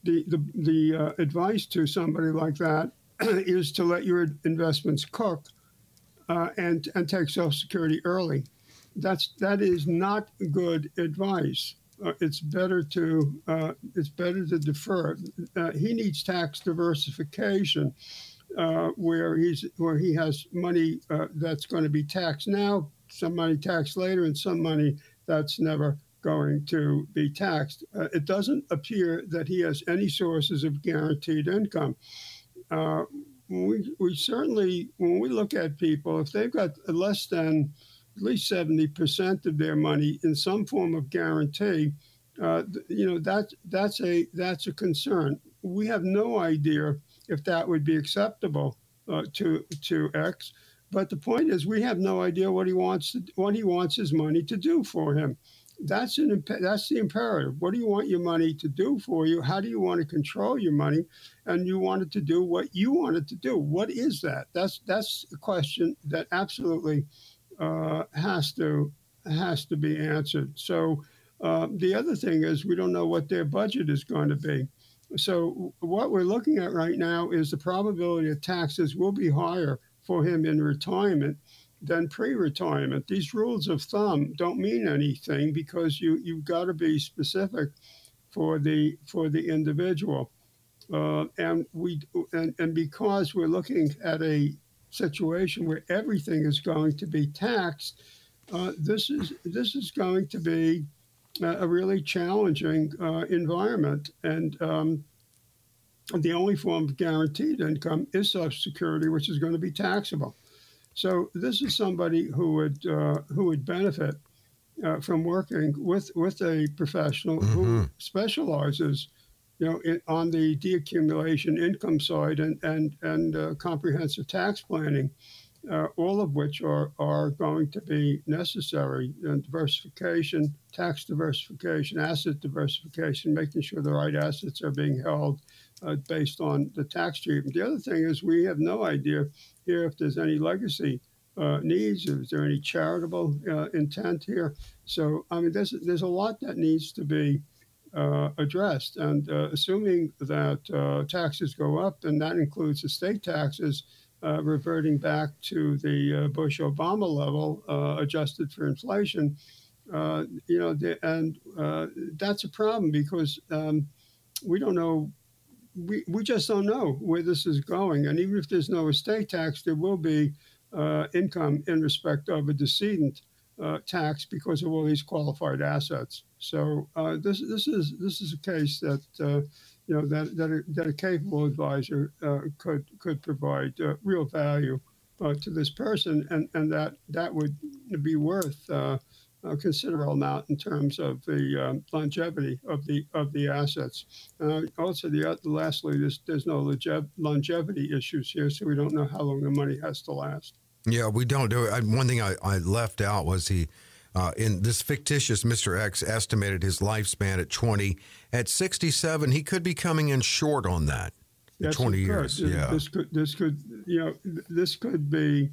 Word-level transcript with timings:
the 0.03 0.23
the, 0.27 0.43
the 0.55 0.95
uh, 0.95 1.11
advice 1.21 1.65
to 1.67 1.87
somebody 1.87 2.27
like 2.27 2.55
that 2.55 2.91
is 3.21 3.71
to 3.73 3.83
let 3.83 4.05
your 4.05 4.27
investments 4.45 5.05
cook 5.05 5.45
uh, 6.29 6.49
and 6.57 6.89
and 6.95 7.07
take 7.07 7.29
Social 7.29 7.51
Security 7.51 8.01
early. 8.03 8.43
That's 8.95 9.33
that 9.39 9.61
is 9.61 9.87
not 9.87 10.29
good 10.51 10.89
advice. 10.97 11.75
Uh, 12.03 12.13
it's 12.21 12.39
better 12.39 12.83
to 12.83 13.41
uh, 13.47 13.73
it's 13.95 14.09
better 14.09 14.45
to 14.45 14.59
defer. 14.59 15.17
Uh, 15.55 15.71
he 15.71 15.93
needs 15.93 16.23
tax 16.23 16.59
diversification, 16.59 17.93
uh, 18.57 18.89
where 18.95 19.35
he's 19.35 19.65
where 19.77 19.97
he 19.97 20.13
has 20.13 20.45
money 20.51 20.99
that's 21.35 21.65
going 21.65 21.83
to 21.83 21.89
be 21.89 22.03
taxed 22.03 22.47
now 22.47 22.89
some 23.09 23.35
money 23.35 23.57
taxed 23.57 23.97
later 23.97 24.25
and 24.25 24.37
some 24.37 24.61
money 24.61 24.97
that's 25.25 25.59
never 25.59 25.97
going 26.21 26.65
to 26.65 27.07
be 27.13 27.29
taxed. 27.29 27.83
Uh, 27.95 28.07
it 28.13 28.25
doesn't 28.25 28.63
appear 28.71 29.23
that 29.29 29.47
he 29.47 29.61
has 29.61 29.83
any 29.87 30.09
sources 30.09 30.63
of 30.63 30.81
guaranteed 30.81 31.47
income. 31.47 31.95
Uh, 32.71 33.03
we, 33.49 33.93
we 33.99 34.15
certainly, 34.15 34.89
when 34.97 35.19
we 35.19 35.29
look 35.29 35.53
at 35.53 35.77
people, 35.77 36.19
if 36.19 36.31
they've 36.31 36.51
got 36.51 36.71
less 36.87 37.27
than 37.27 37.71
at 38.17 38.23
least 38.23 38.51
70% 38.51 39.45
of 39.45 39.57
their 39.57 39.75
money 39.75 40.19
in 40.23 40.35
some 40.35 40.65
form 40.65 40.95
of 40.95 41.09
guarantee, 41.09 41.93
uh, 42.41 42.63
you 42.89 43.05
know, 43.05 43.19
that, 43.19 43.49
that's, 43.69 44.01
a, 44.01 44.27
that's 44.33 44.67
a 44.67 44.73
concern. 44.73 45.39
We 45.61 45.87
have 45.87 46.03
no 46.03 46.39
idea 46.39 46.95
if 47.29 47.43
that 47.43 47.67
would 47.67 47.83
be 47.83 47.95
acceptable 47.95 48.77
uh, 49.07 49.23
to, 49.33 49.63
to 49.83 50.09
X. 50.13 50.53
But 50.91 51.09
the 51.09 51.17
point 51.17 51.51
is, 51.51 51.65
we 51.67 51.81
have 51.81 51.99
no 51.99 52.21
idea 52.21 52.51
what 52.51 52.67
he 52.67 52.73
wants 52.73 53.11
to, 53.11 53.21
what 53.35 53.55
he 53.55 53.63
wants 53.63 53.95
his 53.95 54.13
money 54.13 54.41
to 54.43 54.57
do 54.57 54.83
for 54.83 55.13
him. 55.13 55.37
That's 55.79 56.17
an 56.17 56.43
that's 56.47 56.89
the 56.89 56.97
imperative. 56.97 57.55
What 57.59 57.73
do 57.73 57.79
you 57.79 57.87
want 57.87 58.07
your 58.07 58.21
money 58.21 58.53
to 58.55 58.67
do 58.67 58.97
for 58.97 59.27
you? 59.27 59.41
How 59.41 59.61
do 59.61 59.67
you 59.67 59.79
want 59.79 59.99
to 59.99 60.07
control 60.07 60.57
your 60.57 60.71
money? 60.71 61.05
And 61.45 61.67
you 61.67 61.77
want 61.77 62.01
it 62.01 62.11
to 62.13 62.21
do 62.21 62.43
what 62.43 62.73
you 62.73 62.91
want 62.91 63.15
it 63.15 63.27
to 63.27 63.35
do. 63.35 63.57
What 63.57 63.91
is 63.91 64.19
that? 64.21 64.47
That's 64.53 64.81
that's 64.87 65.25
a 65.33 65.37
question 65.37 65.95
that 66.05 66.27
absolutely 66.31 67.05
uh, 67.59 68.03
has 68.13 68.53
to 68.53 68.91
has 69.25 69.65
to 69.65 69.75
be 69.75 69.97
answered. 69.97 70.51
So 70.55 71.03
uh, 71.41 71.67
the 71.75 71.93
other 71.93 72.15
thing 72.15 72.43
is 72.43 72.65
we 72.65 72.75
don't 72.75 72.93
know 72.93 73.07
what 73.07 73.29
their 73.29 73.45
budget 73.45 73.89
is 73.89 74.03
going 74.03 74.29
to 74.29 74.35
be. 74.35 74.67
So 75.15 75.73
what 75.79 76.11
we're 76.11 76.21
looking 76.23 76.57
at 76.57 76.73
right 76.73 76.97
now 76.97 77.29
is 77.29 77.51
the 77.51 77.57
probability 77.57 78.29
of 78.29 78.41
taxes 78.41 78.95
will 78.95 79.11
be 79.11 79.29
higher 79.29 79.79
for 80.03 80.23
him 80.23 80.45
in 80.45 80.61
retirement 80.61 81.37
than 81.81 82.07
pre-retirement. 82.09 83.07
These 83.07 83.33
rules 83.33 83.67
of 83.67 83.81
thumb 83.81 84.33
don't 84.37 84.59
mean 84.59 84.87
anything 84.87 85.53
because 85.53 86.01
you 86.01 86.17
you've 86.23 86.45
got 86.45 86.65
to 86.65 86.73
be 86.73 86.99
specific 86.99 87.69
for 88.31 88.59
the 88.59 88.97
for 89.05 89.29
the 89.29 89.47
individual, 89.47 90.31
uh, 90.91 91.25
and 91.37 91.65
we 91.73 92.01
and, 92.33 92.53
and 92.59 92.73
because 92.73 93.35
we're 93.35 93.47
looking 93.47 93.95
at 94.03 94.21
a 94.21 94.53
situation 94.97 95.65
where 95.65 95.83
everything 95.89 96.45
is 96.45 96.59
going 96.59 96.97
to 96.97 97.05
be 97.05 97.27
taxed, 97.27 98.01
uh, 98.51 98.71
this 98.77 99.09
is 99.09 99.33
this 99.45 99.75
is 99.75 99.91
going 99.91 100.27
to 100.27 100.39
be 100.39 100.85
a 101.41 101.67
really 101.67 102.01
challenging 102.01 102.91
uh, 103.01 103.25
environment 103.29 104.09
and. 104.23 104.61
Um, 104.61 105.03
the 106.13 106.31
only 106.31 106.55
form 106.55 106.85
of 106.85 106.95
guaranteed 106.95 107.59
income 107.59 108.07
is 108.13 108.31
Social 108.31 108.49
Security, 108.49 109.09
which 109.09 109.27
is 109.27 109.39
going 109.39 109.51
to 109.51 109.59
be 109.59 109.71
taxable. 109.71 110.37
So 110.93 111.29
this 111.35 111.61
is 111.61 111.75
somebody 111.75 112.31
who 112.31 112.53
would 112.53 112.85
uh, 112.85 113.19
who 113.27 113.45
would 113.45 113.65
benefit 113.65 114.15
uh, 114.83 114.99
from 114.99 115.23
working 115.23 115.73
with 115.77 116.09
with 116.15 116.41
a 116.41 116.67
professional 116.75 117.39
mm-hmm. 117.39 117.53
who 117.53 117.89
specializes, 117.97 119.09
you 119.59 119.67
know, 119.67 119.79
in, 119.85 120.01
on 120.07 120.31
the 120.31 120.55
deaccumulation 120.57 121.57
income 121.57 121.99
side 121.99 122.39
and 122.39 122.63
and 122.63 122.95
and 123.01 123.35
uh, 123.35 123.55
comprehensive 123.55 124.27
tax 124.27 124.61
planning 124.61 125.09
uh, 125.69 125.87
all 125.97 126.21
of 126.21 126.33
which 126.33 126.61
are, 126.61 126.91
are 126.99 127.31
going 127.31 127.69
to 127.71 127.81
be 127.81 128.21
necessary. 128.25 129.13
And 129.23 129.43
diversification, 129.43 130.53
tax 130.71 131.05
diversification, 131.05 131.99
asset 131.99 132.39
diversification, 132.39 133.33
making 133.33 133.61
sure 133.61 133.81
the 133.81 133.93
right 133.93 134.15
assets 134.15 134.61
are 134.61 134.71
being 134.71 134.99
held 134.99 135.41
uh, 135.85 135.95
based 136.07 136.41
on 136.41 136.71
the 136.75 136.83
tax 136.83 137.21
treatment. 137.21 137.53
The 137.53 137.65
other 137.65 137.79
thing 137.79 138.03
is 138.03 138.23
we 138.23 138.43
have 138.45 138.59
no 138.59 138.83
idea 138.83 139.25
here 139.65 139.85
if 139.85 139.97
there's 139.97 140.17
any 140.17 140.37
legacy 140.37 141.01
uh, 141.37 141.59
needs, 141.61 142.07
is 142.07 142.29
there 142.29 142.45
any 142.45 142.59
charitable 142.59 143.37
uh, 143.49 143.69
intent 143.73 144.23
here. 144.23 144.55
So, 144.85 145.25
I 145.29 145.39
mean, 145.41 145.51
there's, 145.51 145.73
there's 145.83 146.01
a 146.01 146.07
lot 146.07 146.39
that 146.39 146.57
needs 146.57 146.91
to 146.93 147.03
be 147.03 147.41
uh, 147.93 148.29
addressed. 148.37 148.97
And 148.97 149.29
uh, 149.29 149.49
assuming 149.51 150.11
that 150.19 150.59
uh, 150.73 151.03
taxes 151.07 151.53
go 151.53 151.77
up, 151.77 152.03
and 152.03 152.21
that 152.21 152.33
includes 152.33 152.83
estate 152.83 153.23
taxes, 153.23 153.83
uh, 154.23 154.41
reverting 154.41 154.97
back 154.97 155.29
to 155.41 155.77
the 155.77 156.25
uh, 156.25 156.27
Bush 156.29 156.59
Obama 156.59 157.07
level, 157.07 157.63
adjusted 157.99 158.51
for 158.51 158.67
inflation. 158.67 159.37
You 159.91 160.59
know, 160.59 160.73
the, 160.73 160.97
and 161.03 161.37
that's 162.17 162.43
a 162.43 162.49
problem 162.49 162.91
because 162.91 163.39
um, 163.51 163.87
we 164.45 164.59
don't 164.59 164.75
know. 164.75 165.11
We, 165.75 166.03
we 166.07 166.23
just 166.23 166.47
don't 166.47 166.65
know 166.65 166.93
where 166.93 167.21
this 167.21 167.45
is 167.45 167.61
going. 167.61 168.07
And 168.07 168.19
even 168.19 168.37
if 168.37 168.49
there's 168.49 168.69
no 168.69 168.87
estate 168.87 169.29
tax, 169.29 169.61
there 169.61 169.75
will 169.75 169.97
be 169.97 170.33
uh, 170.73 171.07
income 171.13 171.63
in 171.67 171.81
respect 171.81 172.29
of 172.29 172.49
a 172.49 172.53
decedent 172.53 173.21
tax 173.85 174.25
because 174.25 174.61
of 174.61 174.71
all 174.71 174.85
these 174.85 175.01
qualified 175.01 175.61
assets. 175.61 176.23
So 176.37 176.87
this 177.21 177.41
this 177.41 177.67
is 177.67 177.93
this 177.99 178.21
is 178.21 178.33
a 178.33 178.51
case 178.51 178.79
that 178.79 179.01
you 179.87 179.95
know 179.95 180.05
that 180.05 180.35
that 180.35 180.51
a, 180.51 180.61
that 180.73 180.87
a 180.87 180.93
capable 180.93 181.45
advisor 181.45 182.13
uh, 182.21 182.39
could 182.57 182.85
could 182.99 183.21
provide 183.21 183.73
uh, 183.79 183.95
real 184.03 184.25
value 184.25 184.79
uh, 185.21 185.33
to 185.41 185.49
this 185.49 185.69
person, 185.69 186.27
and 186.29 186.49
and 186.53 186.71
that 186.71 186.95
that 187.09 187.33
would 187.33 187.55
be 188.03 188.17
worth 188.17 188.69
uh, 188.69 188.97
a 189.43 189.55
considerable 189.55 190.13
amount 190.13 190.49
in 190.49 190.57
terms 190.57 190.99
of 190.99 191.23
the 191.25 191.69
um, 191.69 191.83
longevity 191.93 192.59
of 192.67 192.85
the 192.85 193.05
of 193.13 193.31
the 193.31 193.47
assets. 193.47 194.05
Uh, 194.41 194.61
also, 194.77 195.09
the 195.09 195.39
lastly, 195.45 195.97
there's 195.97 196.19
there's 196.27 196.45
no 196.45 196.73
longevity 197.17 197.89
issues 197.95 198.29
here, 198.29 198.49
so 198.49 198.65
we 198.65 198.75
don't 198.75 198.93
know 198.93 199.05
how 199.05 199.21
long 199.21 199.41
the 199.41 199.49
money 199.49 199.79
has 199.81 200.01
to 200.01 200.11
last. 200.11 200.57
Yeah, 200.87 201.09
we 201.09 201.25
don't 201.25 201.49
do 201.49 201.65
it. 201.65 201.83
One 201.83 202.07
thing 202.07 202.21
I, 202.21 202.35
I 202.41 202.57
left 202.59 203.01
out 203.01 203.25
was 203.25 203.49
he 203.49 203.67
uh, 204.15 204.31
in 204.37 204.63
this 204.63 204.81
fictitious 204.81 205.43
Mr. 205.43 205.79
X 205.79 206.01
estimated 206.01 206.63
his 206.63 206.79
lifespan 206.79 207.39
at 207.39 207.49
20. 207.49 207.97
At 208.33 208.49
67, 208.49 209.31
he 209.31 209.43
could 209.43 209.63
be 209.63 209.73
coming 209.73 210.09
in 210.09 210.21
short 210.21 210.65
on 210.65 210.87
that. 210.87 211.13
Yes, 211.59 211.75
20 211.75 211.99
years. 211.99 212.37
This, 212.37 212.51
yeah. 212.51 212.67
This 212.67 212.87
could, 212.87 213.09
this 213.11 213.35
could, 213.35 213.61
you 213.85 213.99
know, 213.99 214.13
this 214.49 214.75
could 214.75 215.09
be, 215.09 215.51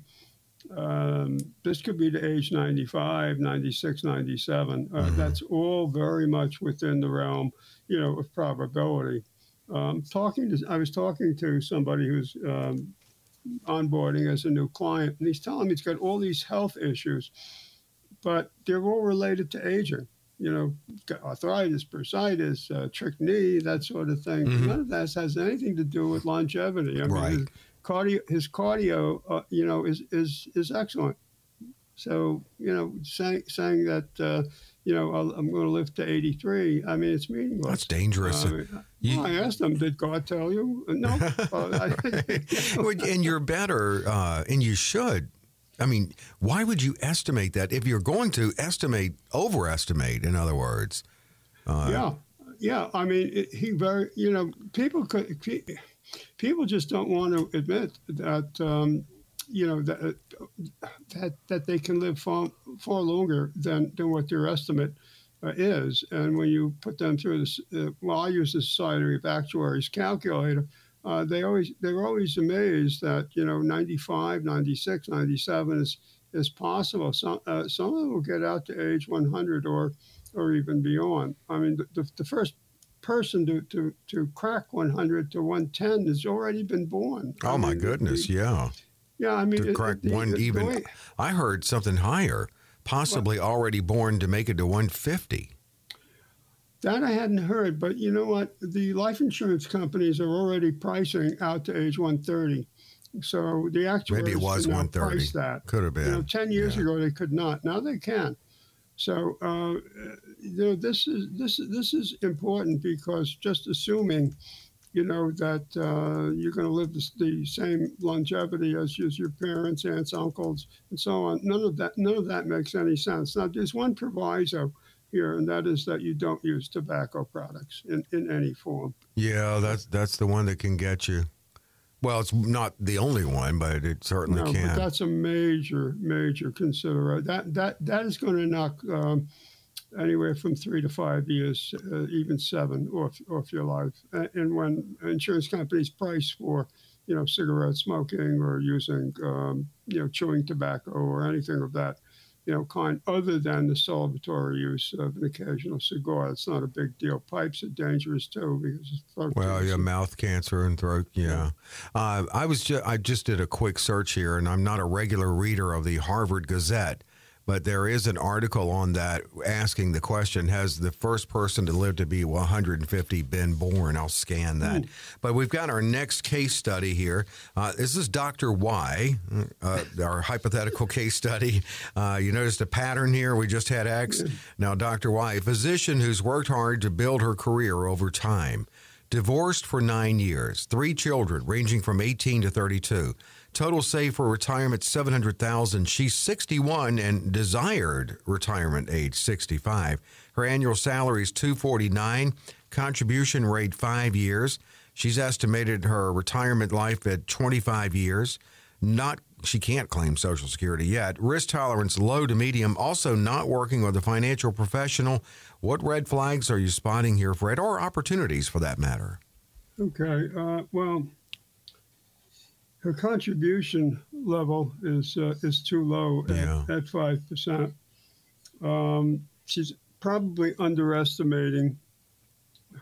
um, 0.76 1.38
this 1.62 1.82
could 1.82 1.98
be 1.98 2.10
to 2.10 2.24
age 2.24 2.52
95, 2.52 3.38
96, 3.38 4.04
97. 4.04 4.88
Uh, 4.92 4.96
mm-hmm. 4.96 5.16
That's 5.16 5.42
all 5.42 5.88
very 5.88 6.26
much 6.26 6.60
within 6.60 7.00
the 7.00 7.08
realm, 7.08 7.50
you 7.88 8.00
know, 8.00 8.18
of 8.18 8.32
probability. 8.32 9.24
Um, 9.72 10.02
talking 10.02 10.50
to, 10.50 10.66
I 10.68 10.76
was 10.76 10.90
talking 10.90 11.36
to 11.36 11.60
somebody 11.60 12.06
who's 12.06 12.36
um, 12.46 12.94
onboarding 13.66 14.32
as 14.32 14.44
a 14.44 14.50
new 14.50 14.68
client, 14.68 15.16
and 15.18 15.28
he's 15.28 15.40
telling 15.40 15.68
me 15.68 15.72
he's 15.72 15.82
got 15.82 15.98
all 15.98 16.18
these 16.18 16.42
health 16.42 16.76
issues 16.76 17.30
but 18.24 18.50
they're 18.66 18.82
all 18.82 19.02
related 19.02 19.50
to 19.52 19.68
aging. 19.68 20.08
You 20.38 20.52
know, 20.52 20.74
arthritis, 21.22 21.84
bursitis, 21.84 22.68
uh, 22.74 22.88
trick 22.92 23.14
knee, 23.20 23.60
that 23.60 23.84
sort 23.84 24.10
of 24.10 24.20
thing. 24.22 24.46
Mm-hmm. 24.46 24.66
None 24.66 24.80
of 24.80 24.88
that 24.88 25.14
has 25.14 25.36
anything 25.36 25.76
to 25.76 25.84
do 25.84 26.08
with 26.08 26.24
longevity. 26.24 27.00
I 27.00 27.06
mean, 27.06 27.30
his 27.30 27.46
cardio, 27.84 28.28
his 28.28 28.48
cardio, 28.48 29.22
uh, 29.28 29.42
you 29.50 29.64
know, 29.64 29.84
is 29.84 30.02
is 30.10 30.48
is 30.56 30.72
excellent. 30.72 31.16
So 31.94 32.42
you 32.58 32.74
know, 32.74 32.94
saying 33.02 33.44
saying 33.46 33.84
that. 33.84 34.08
Uh, 34.18 34.42
you 34.84 34.94
know, 34.94 35.14
i 35.14 35.20
am 35.38 35.50
going 35.50 35.64
to 35.64 35.70
live 35.70 35.94
to 35.94 36.06
83. 36.06 36.84
I 36.86 36.96
mean, 36.96 37.14
it's 37.14 37.30
meaningless. 37.30 37.70
That's 37.70 37.86
dangerous. 37.86 38.44
Uh, 38.44 38.64
you, 39.00 39.18
well, 39.18 39.26
I 39.26 39.34
asked 39.36 39.58
them, 39.58 39.78
did 39.78 39.96
God 39.96 40.26
tell 40.26 40.52
you? 40.52 40.84
No. 40.88 41.08
uh, 41.52 41.90
and 43.06 43.24
you're 43.24 43.40
better, 43.40 44.06
uh, 44.06 44.44
and 44.48 44.62
you 44.62 44.74
should 44.74 45.30
I 45.78 45.86
mean, 45.86 46.12
why 46.38 46.64
would 46.64 46.82
you 46.82 46.94
estimate 47.00 47.52
that 47.54 47.72
if 47.72 47.86
you're 47.86 48.00
going 48.00 48.30
to 48.32 48.52
estimate, 48.58 49.14
overestimate, 49.32 50.24
in 50.24 50.36
other 50.36 50.54
words? 50.54 51.02
Uh, 51.66 51.88
yeah, 51.90 52.12
yeah. 52.58 52.88
I 52.94 53.04
mean, 53.04 53.30
it, 53.32 53.52
he 53.52 53.72
very, 53.72 54.10
you 54.14 54.30
know, 54.30 54.52
people 54.72 55.04
could, 55.04 55.40
people 56.38 56.64
just 56.64 56.88
don't 56.88 57.08
want 57.08 57.34
to 57.34 57.58
admit 57.58 57.92
that 58.08 58.60
um, 58.60 59.04
you 59.48 59.66
know 59.66 59.82
that 59.82 60.16
that 61.14 61.32
that 61.48 61.66
they 61.66 61.78
can 61.78 62.00
live 62.00 62.18
far 62.18 62.50
far 62.78 63.00
longer 63.00 63.52
than 63.56 63.92
than 63.96 64.10
what 64.10 64.28
their 64.28 64.48
estimate 64.48 64.92
uh, 65.42 65.52
is. 65.56 66.04
And 66.10 66.36
when 66.36 66.48
you 66.48 66.74
put 66.80 66.98
them 66.98 67.16
through 67.16 67.40
this, 67.40 67.60
uh, 67.76 67.90
well, 68.00 68.20
I 68.20 68.28
use 68.28 68.52
the 68.52 68.62
Society 68.62 69.14
of 69.16 69.24
Actuaries 69.24 69.88
calculator. 69.88 70.66
Uh, 71.04 71.24
they 71.24 71.42
always 71.42 71.72
they're 71.80 72.06
always 72.06 72.38
amazed 72.38 73.00
that 73.02 73.28
you 73.34 73.44
know 73.44 73.60
95, 73.60 74.44
96, 74.44 75.08
97 75.08 75.80
is 75.82 75.98
is 76.32 76.48
possible. 76.48 77.12
Some 77.12 77.40
uh, 77.46 77.68
some 77.68 77.94
of 77.94 78.00
them 78.00 78.12
will 78.12 78.20
get 78.22 78.42
out 78.42 78.64
to 78.66 78.92
age 78.92 79.06
100 79.08 79.66
or 79.66 79.92
or 80.34 80.52
even 80.52 80.82
beyond. 80.82 81.36
I 81.48 81.58
mean, 81.58 81.76
the, 81.94 82.08
the 82.16 82.24
first 82.24 82.54
person 83.02 83.44
to, 83.46 83.60
to, 83.60 83.94
to 84.08 84.28
crack 84.34 84.72
100 84.72 85.30
to 85.30 85.42
110 85.42 86.06
has 86.08 86.24
already 86.26 86.62
been 86.62 86.86
born. 86.86 87.34
Oh, 87.44 87.50
I 87.50 87.56
my 87.58 87.68
mean, 87.68 87.78
goodness. 87.78 88.26
the- 88.26 88.32
yeah. 88.32 88.70
Yeah, 89.18 89.34
I 89.34 89.44
mean, 89.44 89.62
To 89.62 89.70
it- 89.70 90.04
it- 90.04 90.12
one 90.12 90.36
even. 90.38 90.66
way- 90.66 90.84
I 91.18 91.30
heard 91.32 91.64
something 91.64 91.98
higher, 91.98 92.48
possibly 92.84 93.38
already 93.38 93.80
born 93.80 94.18
to 94.20 94.28
make 94.28 94.48
it 94.48 94.58
to 94.58 94.66
150. 94.66 95.50
That 96.82 97.02
I 97.02 97.12
hadn't 97.12 97.38
heard, 97.38 97.80
but 97.80 97.96
you 97.96 98.10
know 98.10 98.26
what? 98.26 98.56
The 98.60 98.92
life 98.92 99.20
insurance 99.20 99.66
companies 99.66 100.20
are 100.20 100.28
already 100.28 100.70
pricing 100.70 101.34
out 101.40 101.64
to 101.66 101.76
age 101.76 101.98
130. 101.98 102.66
So 103.22 103.70
the 103.72 103.86
actuaries 103.86 104.24
Maybe 104.24 104.32
it 104.36 104.42
was 104.42 104.66
130. 104.66 105.16
price 105.16 105.32
that. 105.32 105.64
Could 105.66 105.84
have 105.84 105.94
been. 105.94 106.06
You 106.06 106.10
know, 106.12 106.22
10 106.22 106.50
years 106.50 106.74
Yeah. 106.76 106.82
ago 106.82 106.98
they 106.98 107.10
could 107.10 107.32
not. 107.32 107.64
Now 107.64 107.80
they 107.80 107.96
can. 107.98 108.36
So 108.96 109.38
uh, 109.40 109.80
you 110.40 110.56
know 110.56 110.74
this 110.76 111.06
is 111.08 111.26
this 111.38 111.58
is 111.58 111.68
this 111.70 111.94
is 111.94 112.16
important 112.22 112.82
because 112.82 113.34
just 113.34 113.66
assuming 113.66 114.36
you 114.94 115.04
know 115.04 115.32
that 115.32 115.66
uh, 115.76 116.30
you're 116.30 116.52
going 116.52 116.66
to 116.66 116.72
live 116.72 116.94
the, 116.94 117.10
the 117.18 117.44
same 117.44 117.92
longevity 118.00 118.76
as, 118.76 118.96
as 119.04 119.18
your 119.18 119.30
parents, 119.30 119.84
aunts, 119.84 120.14
uncles, 120.14 120.68
and 120.90 120.98
so 120.98 121.24
on. 121.24 121.40
None 121.42 121.62
of 121.64 121.76
that 121.76 121.92
none 121.98 122.16
of 122.16 122.26
that 122.28 122.46
makes 122.46 122.74
any 122.74 122.96
sense. 122.96 123.36
Now 123.36 123.48
there's 123.48 123.74
one 123.74 123.94
proviso 123.94 124.72
here, 125.10 125.36
and 125.36 125.48
that 125.48 125.66
is 125.66 125.84
that 125.84 126.00
you 126.00 126.14
don't 126.14 126.42
use 126.44 126.68
tobacco 126.68 127.24
products 127.24 127.82
in, 127.88 128.04
in 128.12 128.30
any 128.30 128.54
form. 128.54 128.94
Yeah, 129.16 129.58
that's 129.58 129.84
that's 129.86 130.16
the 130.16 130.26
one 130.26 130.46
that 130.46 130.60
can 130.60 130.76
get 130.76 131.08
you. 131.08 131.24
Well, 132.00 132.20
it's 132.20 132.32
not 132.32 132.74
the 132.78 132.98
only 132.98 133.24
one, 133.24 133.58
but 133.58 133.84
it 133.84 134.04
certainly 134.04 134.42
No, 134.42 134.52
can. 134.52 134.68
but 134.68 134.76
that's 134.76 135.00
a 135.00 135.06
major, 135.06 135.96
major 135.98 136.52
consideration. 136.52 137.24
That 137.26 137.52
that 137.54 137.84
that 137.84 138.06
is 138.06 138.16
going 138.16 138.36
to 138.36 138.46
knock 138.46 138.78
um, 138.92 139.26
anywhere 139.98 140.34
from 140.34 140.54
three 140.56 140.82
to 140.82 140.88
five 140.88 141.28
years, 141.28 141.74
uh, 141.92 142.06
even 142.08 142.38
seven, 142.38 142.88
off 142.88 143.18
off 143.30 143.52
your 143.52 143.64
life. 143.64 143.94
And 144.34 144.54
when 144.54 144.96
insurance 145.02 145.48
companies 145.48 145.90
price 145.90 146.30
for, 146.30 146.68
you 147.06 147.14
know, 147.14 147.26
cigarette 147.26 147.76
smoking 147.76 148.40
or 148.40 148.60
using, 148.60 149.12
um, 149.22 149.68
you 149.86 149.98
know, 150.00 150.08
chewing 150.08 150.46
tobacco 150.46 150.90
or 150.92 151.28
anything 151.28 151.62
of 151.62 151.72
that, 151.74 151.98
you 152.46 152.52
know, 152.52 152.64
kind, 152.66 153.00
other 153.06 153.38
than 153.38 153.66
the 153.66 153.74
celebratory 153.74 154.58
use 154.58 154.94
of 154.98 155.16
an 155.16 155.24
occasional 155.24 155.80
cigar, 155.80 156.28
it's 156.28 156.46
not 156.46 156.62
a 156.62 156.66
big 156.66 156.96
deal. 156.98 157.20
Pipes 157.20 157.62
are 157.62 157.68
dangerous 157.68 158.26
too 158.26 158.60
because 158.62 158.90
it's 158.92 159.14
throat 159.14 159.32
Well, 159.34 159.62
yeah, 159.62 159.70
cancer. 159.70 159.78
mouth 159.78 160.16
cancer 160.18 160.64
and 160.64 160.78
throat. 160.78 161.06
Yeah, 161.14 161.50
uh, 161.94 162.24
I 162.34 162.44
was 162.46 162.62
just 162.62 162.86
I 162.86 162.96
just 162.98 163.24
did 163.26 163.40
a 163.40 163.46
quick 163.46 163.78
search 163.78 164.12
here, 164.12 164.36
and 164.36 164.46
I'm 164.48 164.62
not 164.62 164.78
a 164.78 164.84
regular 164.84 165.32
reader 165.32 165.72
of 165.72 165.84
the 165.84 165.96
Harvard 165.96 166.46
Gazette, 166.46 167.02
but 167.46 167.64
there 167.64 167.86
is 167.86 168.06
an 168.06 168.16
article 168.16 168.70
on 168.70 168.92
that 168.94 169.22
asking 169.44 169.92
the 169.92 170.00
question: 170.00 170.48
Has 170.48 170.80
the 170.80 170.92
first 170.92 171.28
person 171.28 171.66
to 171.66 171.72
live 171.72 171.96
to 171.96 172.06
be 172.06 172.24
150 172.24 173.22
been 173.22 173.54
born? 173.54 173.96
I'll 173.96 174.08
scan 174.08 174.58
that. 174.60 174.84
But 175.20 175.34
we've 175.34 175.48
got 175.48 175.70
our 175.70 175.82
next 175.82 176.22
case 176.22 176.54
study 176.54 176.94
here. 176.94 177.26
Uh, 177.56 177.72
this 177.76 177.96
is 177.96 178.08
Dr. 178.08 178.52
Y, 178.52 179.18
uh, 179.62 179.84
our 180.02 180.22
hypothetical 180.22 180.86
case 180.86 181.14
study. 181.14 181.62
Uh, 181.94 182.18
you 182.20 182.32
noticed 182.32 182.60
a 182.60 182.66
pattern 182.66 183.12
here. 183.12 183.36
We 183.36 183.46
just 183.46 183.68
had 183.68 183.86
X. 183.86 184.22
Now, 184.58 184.74
Dr. 184.74 185.10
Y, 185.10 185.34
a 185.34 185.40
physician 185.40 186.00
who's 186.00 186.22
worked 186.22 186.48
hard 186.48 186.80
to 186.82 186.90
build 186.90 187.22
her 187.22 187.34
career 187.34 187.86
over 187.86 188.10
time. 188.10 188.66
Divorced 189.10 189.64
for 189.66 189.80
nine 189.80 190.18
years, 190.18 190.66
three 190.66 190.94
children 190.94 191.44
ranging 191.46 191.82
from 191.82 192.00
18 192.00 192.42
to 192.42 192.50
32. 192.50 193.14
Total 193.54 193.82
saved 193.82 194.16
for 194.16 194.28
retirement 194.28 194.82
700,000. 194.82 195.88
She's 195.88 196.14
61 196.16 196.98
and 196.98 197.30
desired 197.30 198.18
retirement 198.26 198.90
age 198.90 199.14
65. 199.14 200.00
Her 200.32 200.44
annual 200.44 200.74
salary 200.74 201.22
is 201.22 201.30
249. 201.30 202.34
Contribution 202.70 203.46
rate 203.46 203.72
5 203.72 204.16
years. 204.16 204.58
She's 204.92 205.18
estimated 205.18 205.84
her 205.84 206.12
retirement 206.12 206.72
life 206.72 207.06
at 207.06 207.28
25 207.28 207.94
years. 207.94 208.40
Not 208.82 209.20
she 209.44 209.60
can't 209.60 209.90
claim 209.90 210.16
social 210.16 210.48
security 210.48 210.86
yet. 210.86 211.20
Risk 211.20 211.50
tolerance 211.50 211.98
low 211.98 212.26
to 212.26 212.34
medium. 212.34 212.76
Also 212.76 213.14
not 213.14 213.46
working 213.46 213.82
with 213.82 213.96
a 213.96 214.00
financial 214.00 214.52
professional. 214.52 215.22
What 215.60 215.82
red 215.82 216.08
flags 216.08 216.50
are 216.50 216.58
you 216.58 216.68
spotting 216.68 217.18
here, 217.18 217.34
Fred, 217.34 217.58
or 217.58 217.80
opportunities 217.80 218.48
for 218.48 218.58
that 218.60 218.78
matter? 218.78 219.20
Okay. 219.78 220.28
Uh, 220.36 220.62
well, 220.72 221.06
her 222.84 222.92
contribution 222.92 223.98
level 224.12 224.70
is 224.82 225.16
uh, 225.16 225.34
is 225.42 225.62
too 225.62 225.82
low 225.84 226.22
Yeah. 226.28 226.64
at 226.68 226.86
five 226.86 227.26
percent. 227.26 227.72
Um, 228.60 229.26
she's 229.46 229.72
probably 230.00 230.54
underestimating 230.58 231.78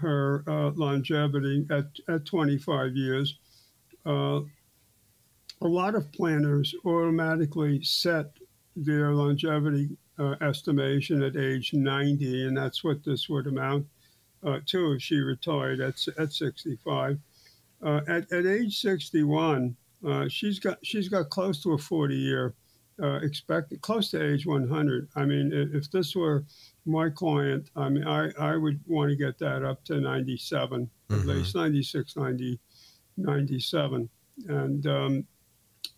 her 0.01 0.43
uh, 0.49 0.71
longevity 0.75 1.67
at 1.71 1.87
at 2.09 2.27
25 2.27 2.97
years. 2.97 3.39
Uh, 4.05 4.41
a 5.61 5.69
lot 5.69 5.95
of 5.95 6.11
planners 6.13 6.75
automatically 6.85 7.81
set 7.85 8.33
their 8.75 9.15
longevity 9.15 9.97
uh, 10.19 10.35
estimation 10.41 11.23
at 11.23 11.37
age 11.37 11.73
90, 11.73 12.49
and 12.49 12.57
that's 12.57 12.83
what 12.83 13.05
this 13.05 13.29
would 13.29 13.47
amount 13.47 13.87
uh, 14.43 14.59
to 14.67 14.93
if 14.95 15.03
she 15.03 15.19
retired 15.21 15.79
at, 15.79 15.95
at 16.19 16.33
65. 16.33 17.21
Uh, 17.85 18.01
at, 18.09 18.33
at 18.33 18.47
age 18.47 18.81
61, 18.81 19.77
uh, 20.07 20.29
she's 20.29 20.59
got 20.59 20.79
she's 20.85 21.09
got 21.09 21.31
close 21.31 21.63
to 21.63 21.73
a 21.73 21.79
40 21.79 22.15
year 22.15 22.55
uh, 23.03 23.15
expected, 23.23 23.81
close 23.81 24.11
to 24.11 24.23
age 24.23 24.47
100. 24.47 25.09
I 25.17 25.25
mean, 25.25 25.51
if 25.53 25.91
this 25.91 26.15
were 26.15 26.45
my 26.85 27.09
client, 27.11 27.71
I 27.75 27.89
mean, 27.89 28.05
I, 28.05 28.31
I 28.39 28.57
would 28.57 28.81
want 28.87 29.11
to 29.11 29.17
get 29.17 29.39
that 29.39 29.65
up 29.65 29.85
to 29.87 30.01
97, 30.01 30.91
at 31.11 31.17
Mhm. 31.19 31.27
least 31.27 31.55
96, 31.55 32.17
90, 32.17 32.59
97. 33.17 34.09
And 34.49 34.87
um, 34.87 35.27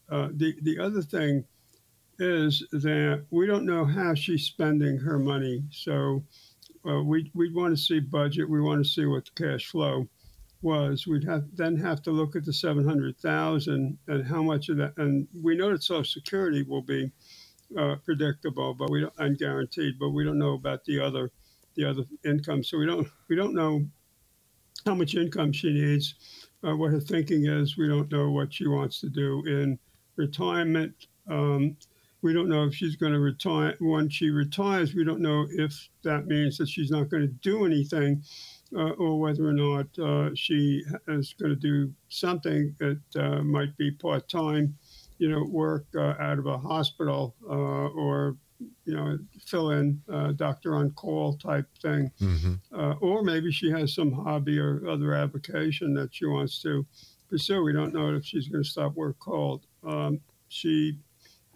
uh, 0.08 0.28
the 0.34 0.54
the 0.62 0.78
other 0.78 1.02
thing 1.02 1.44
is 2.18 2.64
that 2.70 3.24
we 3.30 3.46
don't 3.46 3.66
know 3.66 3.84
how 3.84 4.14
she's 4.14 4.44
spending 4.44 4.96
her 4.98 5.18
money. 5.18 5.64
So 5.70 6.22
uh, 6.88 7.02
we 7.02 7.30
we 7.34 7.52
want 7.52 7.76
to 7.76 7.82
see 7.82 8.00
budget. 8.00 8.48
We 8.48 8.60
want 8.60 8.84
to 8.84 8.88
see 8.88 9.06
what 9.06 9.24
the 9.24 9.32
cash 9.48 9.66
flow 9.66 10.06
was. 10.64 11.06
We'd 11.06 11.24
have 11.24 11.44
then 11.54 11.76
have 11.76 12.02
to 12.02 12.10
look 12.10 12.34
at 12.34 12.44
the 12.44 12.52
seven 12.52 12.88
hundred 12.88 13.18
thousand 13.18 13.98
and 14.08 14.26
how 14.26 14.42
much 14.42 14.68
of 14.70 14.78
that. 14.78 14.94
And 14.96 15.28
we 15.40 15.56
know 15.56 15.70
that 15.70 15.82
Social 15.84 16.04
Security 16.04 16.62
will 16.62 16.82
be 16.82 17.12
uh, 17.78 17.96
predictable, 18.04 18.74
but 18.74 18.90
we 18.90 19.02
don't 19.02 19.12
and 19.18 19.38
guaranteed. 19.38 19.98
But 20.00 20.10
we 20.10 20.24
don't 20.24 20.38
know 20.38 20.54
about 20.54 20.84
the 20.84 20.98
other 21.00 21.30
the 21.76 21.84
other 21.84 22.04
income. 22.24 22.64
So 22.64 22.78
we 22.78 22.86
don't 22.86 23.06
we 23.28 23.36
don't 23.36 23.54
know 23.54 23.86
how 24.86 24.94
much 24.94 25.14
income 25.14 25.52
she 25.52 25.72
needs. 25.72 26.14
Uh, 26.66 26.74
what 26.74 26.90
her 26.90 27.00
thinking 27.00 27.46
is. 27.46 27.76
We 27.76 27.88
don't 27.88 28.10
know 28.10 28.30
what 28.30 28.54
she 28.54 28.66
wants 28.66 29.00
to 29.00 29.10
do 29.10 29.44
in 29.46 29.78
retirement. 30.16 30.94
Um, 31.28 31.76
we 32.22 32.32
don't 32.32 32.48
know 32.48 32.64
if 32.64 32.74
she's 32.74 32.96
going 32.96 33.12
to 33.12 33.20
retire. 33.20 33.76
When 33.80 34.08
she 34.08 34.30
retires, 34.30 34.94
we 34.94 35.04
don't 35.04 35.20
know 35.20 35.46
if 35.50 35.88
that 36.04 36.26
means 36.26 36.56
that 36.56 36.70
she's 36.70 36.90
not 36.90 37.10
going 37.10 37.22
to 37.22 37.34
do 37.42 37.66
anything 37.66 38.22
uh, 38.76 38.90
or 38.90 39.18
whether 39.18 39.46
or 39.48 39.52
not 39.52 39.86
uh, 39.98 40.30
she 40.34 40.82
is 41.08 41.34
going 41.38 41.50
to 41.50 41.56
do 41.56 41.92
something 42.08 42.74
that 42.78 43.00
uh, 43.16 43.42
might 43.42 43.76
be 43.76 43.90
part 43.90 44.28
time, 44.28 44.76
you 45.18 45.28
know, 45.28 45.44
work 45.44 45.86
uh, 45.96 46.14
out 46.18 46.38
of 46.38 46.46
a 46.46 46.58
hospital 46.58 47.34
uh, 47.48 47.88
or, 47.88 48.36
you 48.84 48.94
know, 48.94 49.18
fill 49.44 49.70
in 49.70 50.00
uh, 50.12 50.32
doctor 50.32 50.74
on 50.74 50.90
call 50.92 51.36
type 51.36 51.66
thing. 51.80 52.10
Mm-hmm. 52.20 52.54
Uh, 52.78 52.94
or 53.00 53.22
maybe 53.22 53.52
she 53.52 53.70
has 53.70 53.94
some 53.94 54.12
hobby 54.12 54.58
or 54.58 54.88
other 54.88 55.14
avocation 55.14 55.94
that 55.94 56.14
she 56.14 56.26
wants 56.26 56.60
to 56.62 56.84
pursue. 57.28 57.62
We 57.62 57.72
don't 57.72 57.94
know 57.94 58.14
if 58.14 58.24
she's 58.24 58.48
going 58.48 58.64
to 58.64 58.68
stop 58.68 58.94
work 58.94 59.18
cold. 59.18 59.66
Um, 59.86 60.20
she 60.48 60.98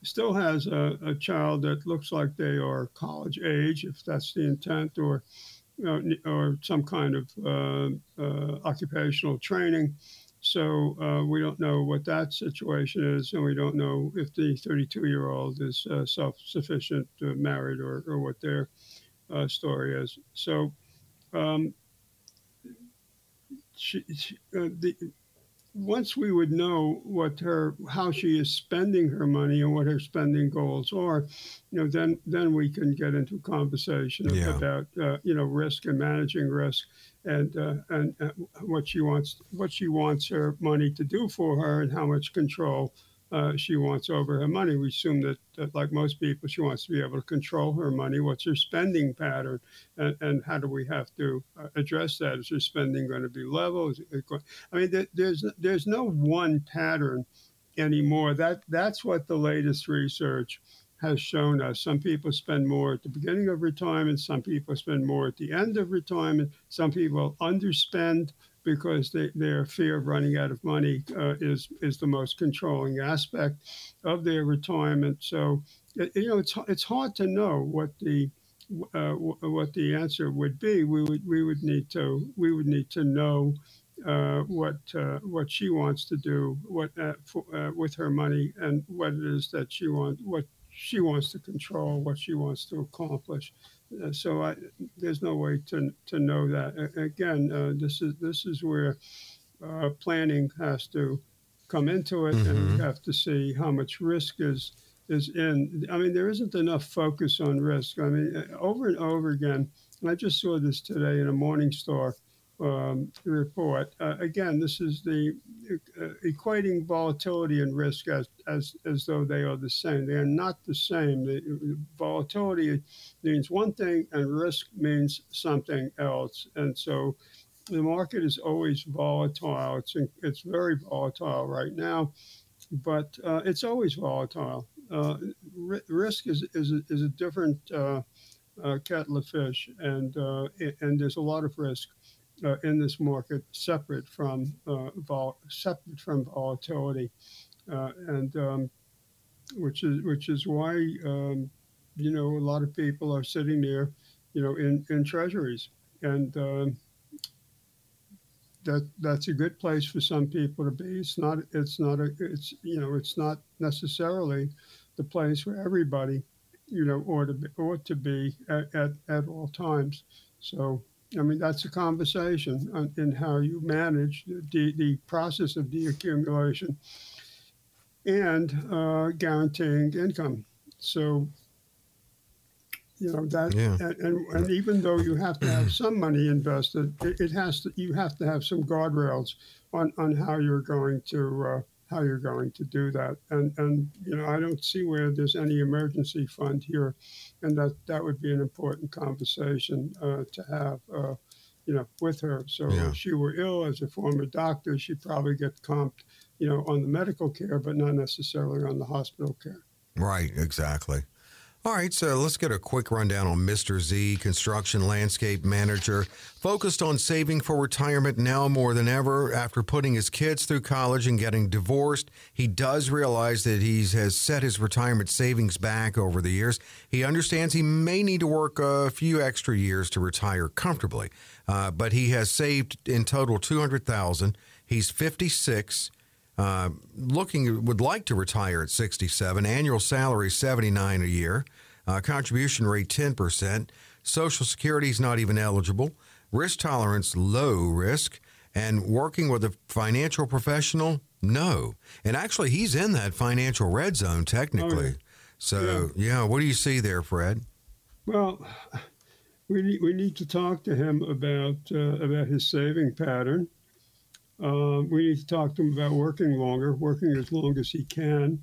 still 0.02 0.32
has 0.32 0.66
a, 0.66 0.98
a 1.04 1.14
child 1.14 1.62
that 1.62 1.86
looks 1.86 2.12
like 2.12 2.36
they 2.36 2.56
are 2.56 2.90
college 2.94 3.40
age, 3.44 3.84
if 3.84 4.04
that's 4.04 4.32
the 4.32 4.42
intent, 4.46 4.98
or 4.98 5.24
or 5.84 6.58
some 6.62 6.82
kind 6.82 7.14
of 7.14 7.30
uh, 7.44 8.22
uh, 8.22 8.58
occupational 8.64 9.38
training. 9.38 9.94
So 10.40 10.96
uh, 11.02 11.24
we 11.24 11.40
don't 11.40 11.58
know 11.58 11.82
what 11.82 12.04
that 12.04 12.32
situation 12.32 13.16
is, 13.16 13.32
and 13.32 13.42
we 13.42 13.54
don't 13.54 13.74
know 13.74 14.12
if 14.16 14.32
the 14.34 14.54
32-year-old 14.54 15.60
is 15.60 15.86
uh, 15.90 16.06
self-sufficient, 16.06 17.08
uh, 17.22 17.34
married, 17.34 17.80
or, 17.80 18.04
or 18.06 18.20
what 18.20 18.40
their 18.40 18.68
uh, 19.34 19.48
story 19.48 20.00
is. 20.00 20.18
So 20.34 20.72
um, 21.32 21.74
she, 23.74 24.04
she, 24.14 24.38
the 24.52 24.94
once 25.78 26.16
we 26.16 26.32
would 26.32 26.50
know 26.50 27.00
what 27.04 27.38
her 27.40 27.74
how 27.88 28.10
she 28.10 28.38
is 28.38 28.50
spending 28.50 29.08
her 29.08 29.26
money 29.26 29.62
and 29.62 29.72
what 29.72 29.86
her 29.86 30.00
spending 30.00 30.50
goals 30.50 30.92
are, 30.92 31.26
you 31.70 31.78
know, 31.78 31.86
then 31.88 32.18
then 32.26 32.52
we 32.52 32.68
can 32.68 32.94
get 32.94 33.14
into 33.14 33.38
conversation 33.40 34.28
Yeah. 34.34 34.56
about 34.56 34.86
uh, 35.00 35.18
you 35.22 35.34
know 35.34 35.44
risk 35.44 35.84
and 35.86 35.98
managing 35.98 36.48
risk 36.48 36.88
and 37.24 37.56
uh, 37.56 37.74
and 37.90 38.14
uh, 38.20 38.30
what 38.62 38.88
she 38.88 39.00
wants 39.00 39.40
what 39.50 39.72
she 39.72 39.88
wants 39.88 40.28
her 40.28 40.56
money 40.60 40.90
to 40.92 41.04
do 41.04 41.28
for 41.28 41.56
her 41.60 41.82
and 41.82 41.92
how 41.92 42.06
much 42.06 42.32
control 42.32 42.92
uh, 43.30 43.52
she 43.56 43.76
wants 43.76 44.08
over 44.10 44.38
her 44.40 44.48
money. 44.48 44.76
We 44.76 44.88
assume 44.88 45.20
that, 45.22 45.36
that, 45.56 45.74
like 45.74 45.92
most 45.92 46.18
people, 46.20 46.48
she 46.48 46.60
wants 46.60 46.86
to 46.86 46.92
be 46.92 47.00
able 47.00 47.20
to 47.20 47.26
control 47.26 47.72
her 47.74 47.90
money. 47.90 48.20
What's 48.20 48.44
her 48.44 48.56
spending 48.56 49.14
pattern, 49.14 49.60
and, 49.96 50.16
and 50.20 50.42
how 50.44 50.58
do 50.58 50.68
we 50.68 50.86
have 50.86 51.08
to 51.16 51.42
uh, 51.58 51.68
address 51.76 52.18
that? 52.18 52.38
Is 52.38 52.48
her 52.48 52.60
spending 52.60 53.08
going 53.08 53.22
to 53.22 53.28
be 53.28 53.44
level? 53.44 53.92
Going, 54.26 54.42
I 54.72 54.76
mean, 54.76 54.90
there, 54.90 55.06
there's 55.14 55.44
there's 55.58 55.86
no 55.86 56.04
one 56.04 56.64
pattern 56.72 57.26
anymore. 57.76 58.34
That 58.34 58.62
that's 58.68 59.04
what 59.04 59.26
the 59.26 59.36
latest 59.36 59.88
research 59.88 60.60
has 61.00 61.20
shown 61.20 61.60
us. 61.62 61.80
Some 61.80 61.98
people 61.98 62.32
spend 62.32 62.66
more 62.66 62.92
at 62.94 63.02
the 63.02 63.08
beginning 63.08 63.48
of 63.48 63.62
retirement. 63.62 64.20
Some 64.20 64.42
people 64.42 64.74
spend 64.76 65.06
more 65.06 65.28
at 65.28 65.36
the 65.36 65.52
end 65.52 65.76
of 65.76 65.90
retirement. 65.90 66.50
Some 66.68 66.90
people 66.90 67.36
underspend 67.40 68.32
because 68.64 69.10
they, 69.10 69.30
their 69.34 69.64
fear 69.64 69.96
of 69.96 70.06
running 70.06 70.36
out 70.36 70.50
of 70.50 70.62
money 70.62 71.02
uh, 71.16 71.34
is 71.40 71.68
is 71.80 71.98
the 71.98 72.06
most 72.06 72.38
controlling 72.38 72.98
aspect 73.00 73.56
of 74.04 74.24
their 74.24 74.44
retirement. 74.44 75.16
So, 75.20 75.62
you 75.94 76.28
know, 76.28 76.38
it's 76.38 76.54
it's 76.66 76.84
hard 76.84 77.14
to 77.16 77.26
know 77.26 77.60
what 77.60 77.90
the 78.00 78.30
uh, 78.94 79.12
what 79.12 79.72
the 79.72 79.94
answer 79.94 80.30
would 80.30 80.58
be. 80.58 80.84
We 80.84 81.02
would 81.04 81.26
we 81.26 81.42
would 81.44 81.62
need 81.62 81.88
to 81.90 82.28
we 82.36 82.52
would 82.52 82.66
need 82.66 82.90
to 82.90 83.04
know 83.04 83.54
uh, 84.06 84.40
what 84.42 84.76
uh, 84.94 85.18
what 85.22 85.50
she 85.50 85.70
wants 85.70 86.04
to 86.04 86.16
do 86.16 86.58
what 86.64 86.90
uh, 87.00 87.14
for, 87.24 87.44
uh, 87.54 87.70
with 87.74 87.94
her 87.96 88.10
money 88.10 88.52
and 88.58 88.84
what 88.86 89.12
it 89.12 89.24
is 89.24 89.50
that 89.50 89.72
she 89.72 89.88
wants 89.88 90.20
what 90.24 90.44
she 90.78 91.00
wants 91.00 91.32
to 91.32 91.38
control 91.40 92.00
what 92.00 92.18
she 92.18 92.34
wants 92.34 92.64
to 92.66 92.80
accomplish. 92.80 93.52
Uh, 94.02 94.12
so 94.12 94.42
I, 94.42 94.54
there's 94.96 95.22
no 95.22 95.34
way 95.34 95.60
to 95.66 95.90
to 96.06 96.18
know 96.18 96.46
that. 96.48 96.90
Again, 96.96 97.50
uh, 97.52 97.72
this 97.76 98.00
is 98.00 98.14
this 98.20 98.46
is 98.46 98.62
where 98.62 98.96
uh, 99.64 99.90
planning 100.00 100.48
has 100.58 100.86
to 100.88 101.20
come 101.66 101.88
into 101.88 102.26
it, 102.26 102.36
and 102.46 102.72
we 102.72 102.82
have 102.82 103.02
to 103.02 103.12
see 103.12 103.52
how 103.52 103.70
much 103.70 104.00
risk 104.00 104.36
is 104.38 104.72
is 105.08 105.30
in. 105.34 105.84
I 105.90 105.98
mean, 105.98 106.12
there 106.12 106.28
isn't 106.28 106.54
enough 106.54 106.84
focus 106.84 107.40
on 107.40 107.60
risk. 107.60 107.98
I 107.98 108.08
mean, 108.08 108.36
uh, 108.36 108.56
over 108.58 108.88
and 108.88 108.98
over 108.98 109.30
again. 109.30 109.68
And 110.00 110.10
I 110.10 110.14
just 110.14 110.40
saw 110.40 110.60
this 110.60 110.80
today 110.80 111.20
in 111.20 111.28
a 111.28 111.32
Morningstar 111.32 112.12
um, 112.60 113.12
report. 113.24 113.94
Uh, 114.00 114.16
again, 114.20 114.58
this 114.58 114.80
is 114.80 115.02
the 115.02 115.36
uh, 116.00 116.08
equating 116.24 116.84
volatility 116.84 117.62
and 117.62 117.76
risk 117.76 118.08
as, 118.08 118.28
as 118.46 118.74
as 118.84 119.06
though 119.06 119.24
they 119.24 119.42
are 119.42 119.56
the 119.56 119.70
same. 119.70 120.06
They 120.06 120.14
are 120.14 120.26
not 120.26 120.64
the 120.64 120.74
same. 120.74 121.24
The 121.24 121.78
volatility 121.96 122.82
means 123.22 123.50
one 123.50 123.72
thing, 123.74 124.06
and 124.12 124.36
risk 124.36 124.66
means 124.76 125.22
something 125.30 125.90
else. 125.98 126.48
And 126.56 126.76
so, 126.76 127.16
the 127.68 127.82
market 127.82 128.24
is 128.24 128.38
always 128.38 128.82
volatile. 128.84 129.76
It's 129.76 129.96
it's 130.22 130.40
very 130.40 130.76
volatile 130.76 131.46
right 131.46 131.72
now, 131.72 132.12
but 132.72 133.16
uh, 133.24 133.42
it's 133.44 133.64
always 133.64 133.94
volatile. 133.94 134.68
Uh, 134.90 135.16
ri- 135.54 135.82
risk 135.88 136.26
is 136.28 136.46
is 136.54 136.72
a, 136.72 136.80
is 136.90 137.02
a 137.02 137.08
different 137.10 137.58
uh, 137.72 138.02
uh, 138.62 138.78
kettle 138.84 139.16
of 139.18 139.26
fish, 139.26 139.70
and 139.78 140.16
and 140.80 140.98
there's 140.98 141.16
a 141.16 141.20
lot 141.20 141.44
of 141.44 141.58
risk 141.58 141.88
uh, 142.44 142.56
in 142.64 142.78
this 142.78 143.00
market 143.00 143.42
separate 143.52 144.08
from 144.08 144.52
uh, 144.66 144.90
vol- 144.96 145.38
separate 145.48 145.98
from 145.98 146.24
volatility, 146.24 147.10
uh, 147.70 147.90
and 148.08 148.34
um, 148.36 148.70
which 149.56 149.82
is 149.82 150.02
which 150.02 150.28
is 150.28 150.46
why 150.46 150.72
um, 151.04 151.50
you 151.96 152.10
know 152.10 152.36
a 152.36 152.44
lot 152.44 152.62
of 152.62 152.74
people 152.74 153.14
are 153.14 153.24
sitting 153.24 153.60
there, 153.60 153.90
you 154.32 154.42
know, 154.42 154.56
in 154.56 154.84
in 154.90 155.04
treasuries, 155.04 155.68
and 156.02 156.36
um, 156.36 156.76
that 158.64 158.88
that's 159.00 159.28
a 159.28 159.32
good 159.32 159.58
place 159.58 159.84
for 159.86 160.00
some 160.00 160.26
people 160.26 160.64
to 160.64 160.70
be. 160.70 160.98
It's 161.00 161.18
not 161.18 161.38
it's 161.52 161.80
not 161.80 162.00
a 162.00 162.10
it's 162.18 162.54
you 162.62 162.80
know 162.80 162.94
it's 162.94 163.16
not 163.16 163.38
necessarily 163.60 164.50
the 164.96 165.04
place 165.04 165.46
where 165.46 165.56
everybody 165.56 166.22
you 166.66 166.84
know 166.84 167.02
ought 167.06 167.26
to 167.26 167.34
be, 167.34 167.48
ought 167.58 167.84
to 167.86 167.96
be 167.96 168.36
at, 168.48 168.74
at, 168.74 168.90
at 169.08 169.28
all 169.28 169.48
times. 169.48 170.04
So 170.40 170.82
I 171.16 171.22
mean, 171.22 171.38
that's 171.38 171.64
a 171.64 171.70
conversation 171.70 172.68
on, 172.74 172.92
in 172.98 173.12
how 173.12 173.38
you 173.38 173.60
manage 173.62 174.24
the, 174.26 174.74
the 174.76 174.96
process 175.06 175.56
of 175.56 175.66
deaccumulation 175.66 176.76
and 178.04 178.52
uh, 178.70 179.08
guaranteeing 179.16 179.94
income. 179.94 180.44
So, 180.78 181.28
you 182.98 183.12
know 183.12 183.24
that, 183.26 183.54
Yeah. 183.54 183.76
and, 183.80 183.96
and, 183.98 184.26
and 184.34 184.50
even 184.50 184.82
though 184.82 184.98
you 184.98 185.14
have 185.14 185.38
to 185.40 185.50
have 185.50 185.72
some 185.82 185.98
money 185.98 186.28
invested, 186.28 186.94
it, 187.02 187.20
it 187.20 187.32
has 187.32 187.60
to. 187.62 187.72
You 187.76 187.94
have 187.94 188.16
to 188.18 188.26
have 188.26 188.44
some 188.44 188.64
guardrails 188.64 189.34
on, 189.72 189.92
on 189.96 190.14
how 190.16 190.38
you're 190.38 190.62
going 190.62 191.02
to 191.10 191.46
uh, 191.46 191.60
how 191.90 192.02
you're 192.02 192.18
going 192.18 192.52
to 192.52 192.64
do 192.64 192.90
that. 192.92 193.16
And 193.30 193.52
and 193.58 193.90
you 194.04 194.16
know, 194.16 194.26
I 194.26 194.38
don't 194.40 194.62
see 194.64 194.84
where 194.84 195.10
there's 195.10 195.36
any 195.36 195.60
emergency 195.60 196.26
fund 196.26 196.62
here, 196.64 196.94
and 197.42 197.56
that 197.58 197.76
that 197.86 198.02
would 198.02 198.20
be 198.20 198.32
an 198.32 198.40
important 198.40 198.90
conversation 198.90 199.92
uh, 200.02 200.24
to 200.32 200.42
have. 200.50 200.80
Uh, 200.94 201.14
you 201.66 201.74
know, 201.74 201.86
with 202.00 202.18
her. 202.22 202.42
So 202.46 202.70
Yeah. 202.72 202.88
if 202.88 202.96
she 202.96 203.12
were 203.12 203.34
ill 203.34 203.66
as 203.66 203.82
a 203.82 203.88
former 203.88 204.24
doctor, 204.24 204.78
she'd 204.78 205.02
probably 205.02 205.34
get 205.36 205.60
comped, 205.60 206.00
you 206.38 206.48
know, 206.48 206.64
on 206.66 206.80
the 206.80 206.88
medical 206.88 207.28
care, 207.28 207.58
but 207.58 207.76
not 207.76 207.92
necessarily 207.92 208.64
on 208.64 208.78
the 208.78 208.86
hospital 208.86 209.34
care. 209.42 209.66
Right, 209.94 210.30
exactly. 210.34 211.00
All 211.64 211.74
right, 211.74 211.92
so 211.92 212.14
let's 212.14 212.36
get 212.36 212.52
a 212.52 212.58
quick 212.58 212.92
rundown 212.92 213.26
on 213.26 213.38
Mr. 213.38 213.80
Z, 213.80 214.18
construction 214.20 214.86
landscape 214.86 215.44
manager, 215.44 216.04
focused 216.04 216.80
on 216.80 216.98
saving 216.98 217.40
for 217.40 217.56
retirement 217.56 218.16
now 218.16 218.46
more 218.46 218.74
than 218.74 218.86
ever. 218.86 219.34
After 219.34 219.64
putting 219.64 219.94
his 219.94 220.08
kids 220.08 220.46
through 220.46 220.60
college 220.60 221.08
and 221.08 221.18
getting 221.18 221.48
divorced, 221.48 222.12
he 222.32 222.46
does 222.46 222.90
realize 222.90 223.42
that 223.42 223.60
he 223.60 223.84
has 223.88 224.16
set 224.16 224.44
his 224.44 224.60
retirement 224.60 225.10
savings 225.10 225.58
back 225.58 225.98
over 225.98 226.22
the 226.22 226.30
years. 226.30 226.60
He 226.88 227.02
understands 227.02 227.54
he 227.54 227.62
may 227.62 228.04
need 228.04 228.20
to 228.20 228.28
work 228.28 228.60
a 228.60 228.88
few 228.88 229.20
extra 229.20 229.56
years 229.56 229.90
to 229.90 230.00
retire 230.00 230.48
comfortably, 230.48 231.10
uh, 231.48 231.72
but 231.72 231.92
he 231.92 232.10
has 232.10 232.30
saved 232.30 232.78
in 232.88 233.04
total 233.04 233.40
two 233.40 233.58
hundred 233.58 233.84
thousand. 233.84 234.38
He's 234.64 234.90
fifty 234.90 235.28
six 235.28 235.90
uh, 236.38 236.70
looking 236.96 237.64
would 237.64 237.80
like 237.80 238.04
to 238.06 238.14
retire 238.14 238.62
at 238.62 238.70
67 238.70 239.44
annual 239.44 239.80
salary 239.80 240.30
79 240.30 241.02
a 241.02 241.04
year. 241.04 241.44
Uh, 241.86 242.00
contribution 242.00 242.66
rate 242.66 242.88
10% 242.88 243.70
social 244.02 244.46
security 244.46 244.90
is 244.90 245.00
not 245.00 245.18
even 245.18 245.36
eligible. 245.36 245.90
Risk 246.30 246.60
tolerance 246.60 247.16
low 247.16 247.64
risk. 247.68 248.20
And 248.54 248.86
working 248.86 249.28
with 249.28 249.44
a 249.44 249.54
financial 249.68 250.26
professional 250.26 251.00
no. 251.20 251.74
And 252.04 252.16
actually 252.16 252.50
he's 252.50 252.74
in 252.74 252.92
that 252.92 253.14
financial 253.14 253.70
red 253.70 253.96
zone 253.96 254.24
technically. 254.24 254.94
So 255.38 255.90
yeah. 255.96 256.24
what 256.24 256.40
do 256.40 256.46
you 256.46 256.54
see 256.54 256.80
there 256.80 257.02
fred? 257.02 257.42
Well, 258.06 258.44
we 259.48 259.62
need, 259.62 259.80
we 259.82 259.92
need 259.92 260.16
to 260.16 260.26
talk 260.26 260.62
to 260.64 260.74
him 260.74 261.02
about 261.02 261.56
uh, 261.72 262.02
about 262.04 262.28
his 262.28 262.50
saving 262.50 262.94
pattern. 262.94 263.48
Um, 264.40 264.88
we 264.90 265.08
need 265.08 265.18
to 265.18 265.26
talk 265.26 265.54
to 265.56 265.62
him 265.62 265.72
about 265.72 265.92
working 265.92 266.32
longer, 266.32 266.74
working 266.76 267.16
as 267.16 267.32
long 267.32 267.58
as 267.58 267.70
he 267.70 267.84
can. 267.84 268.42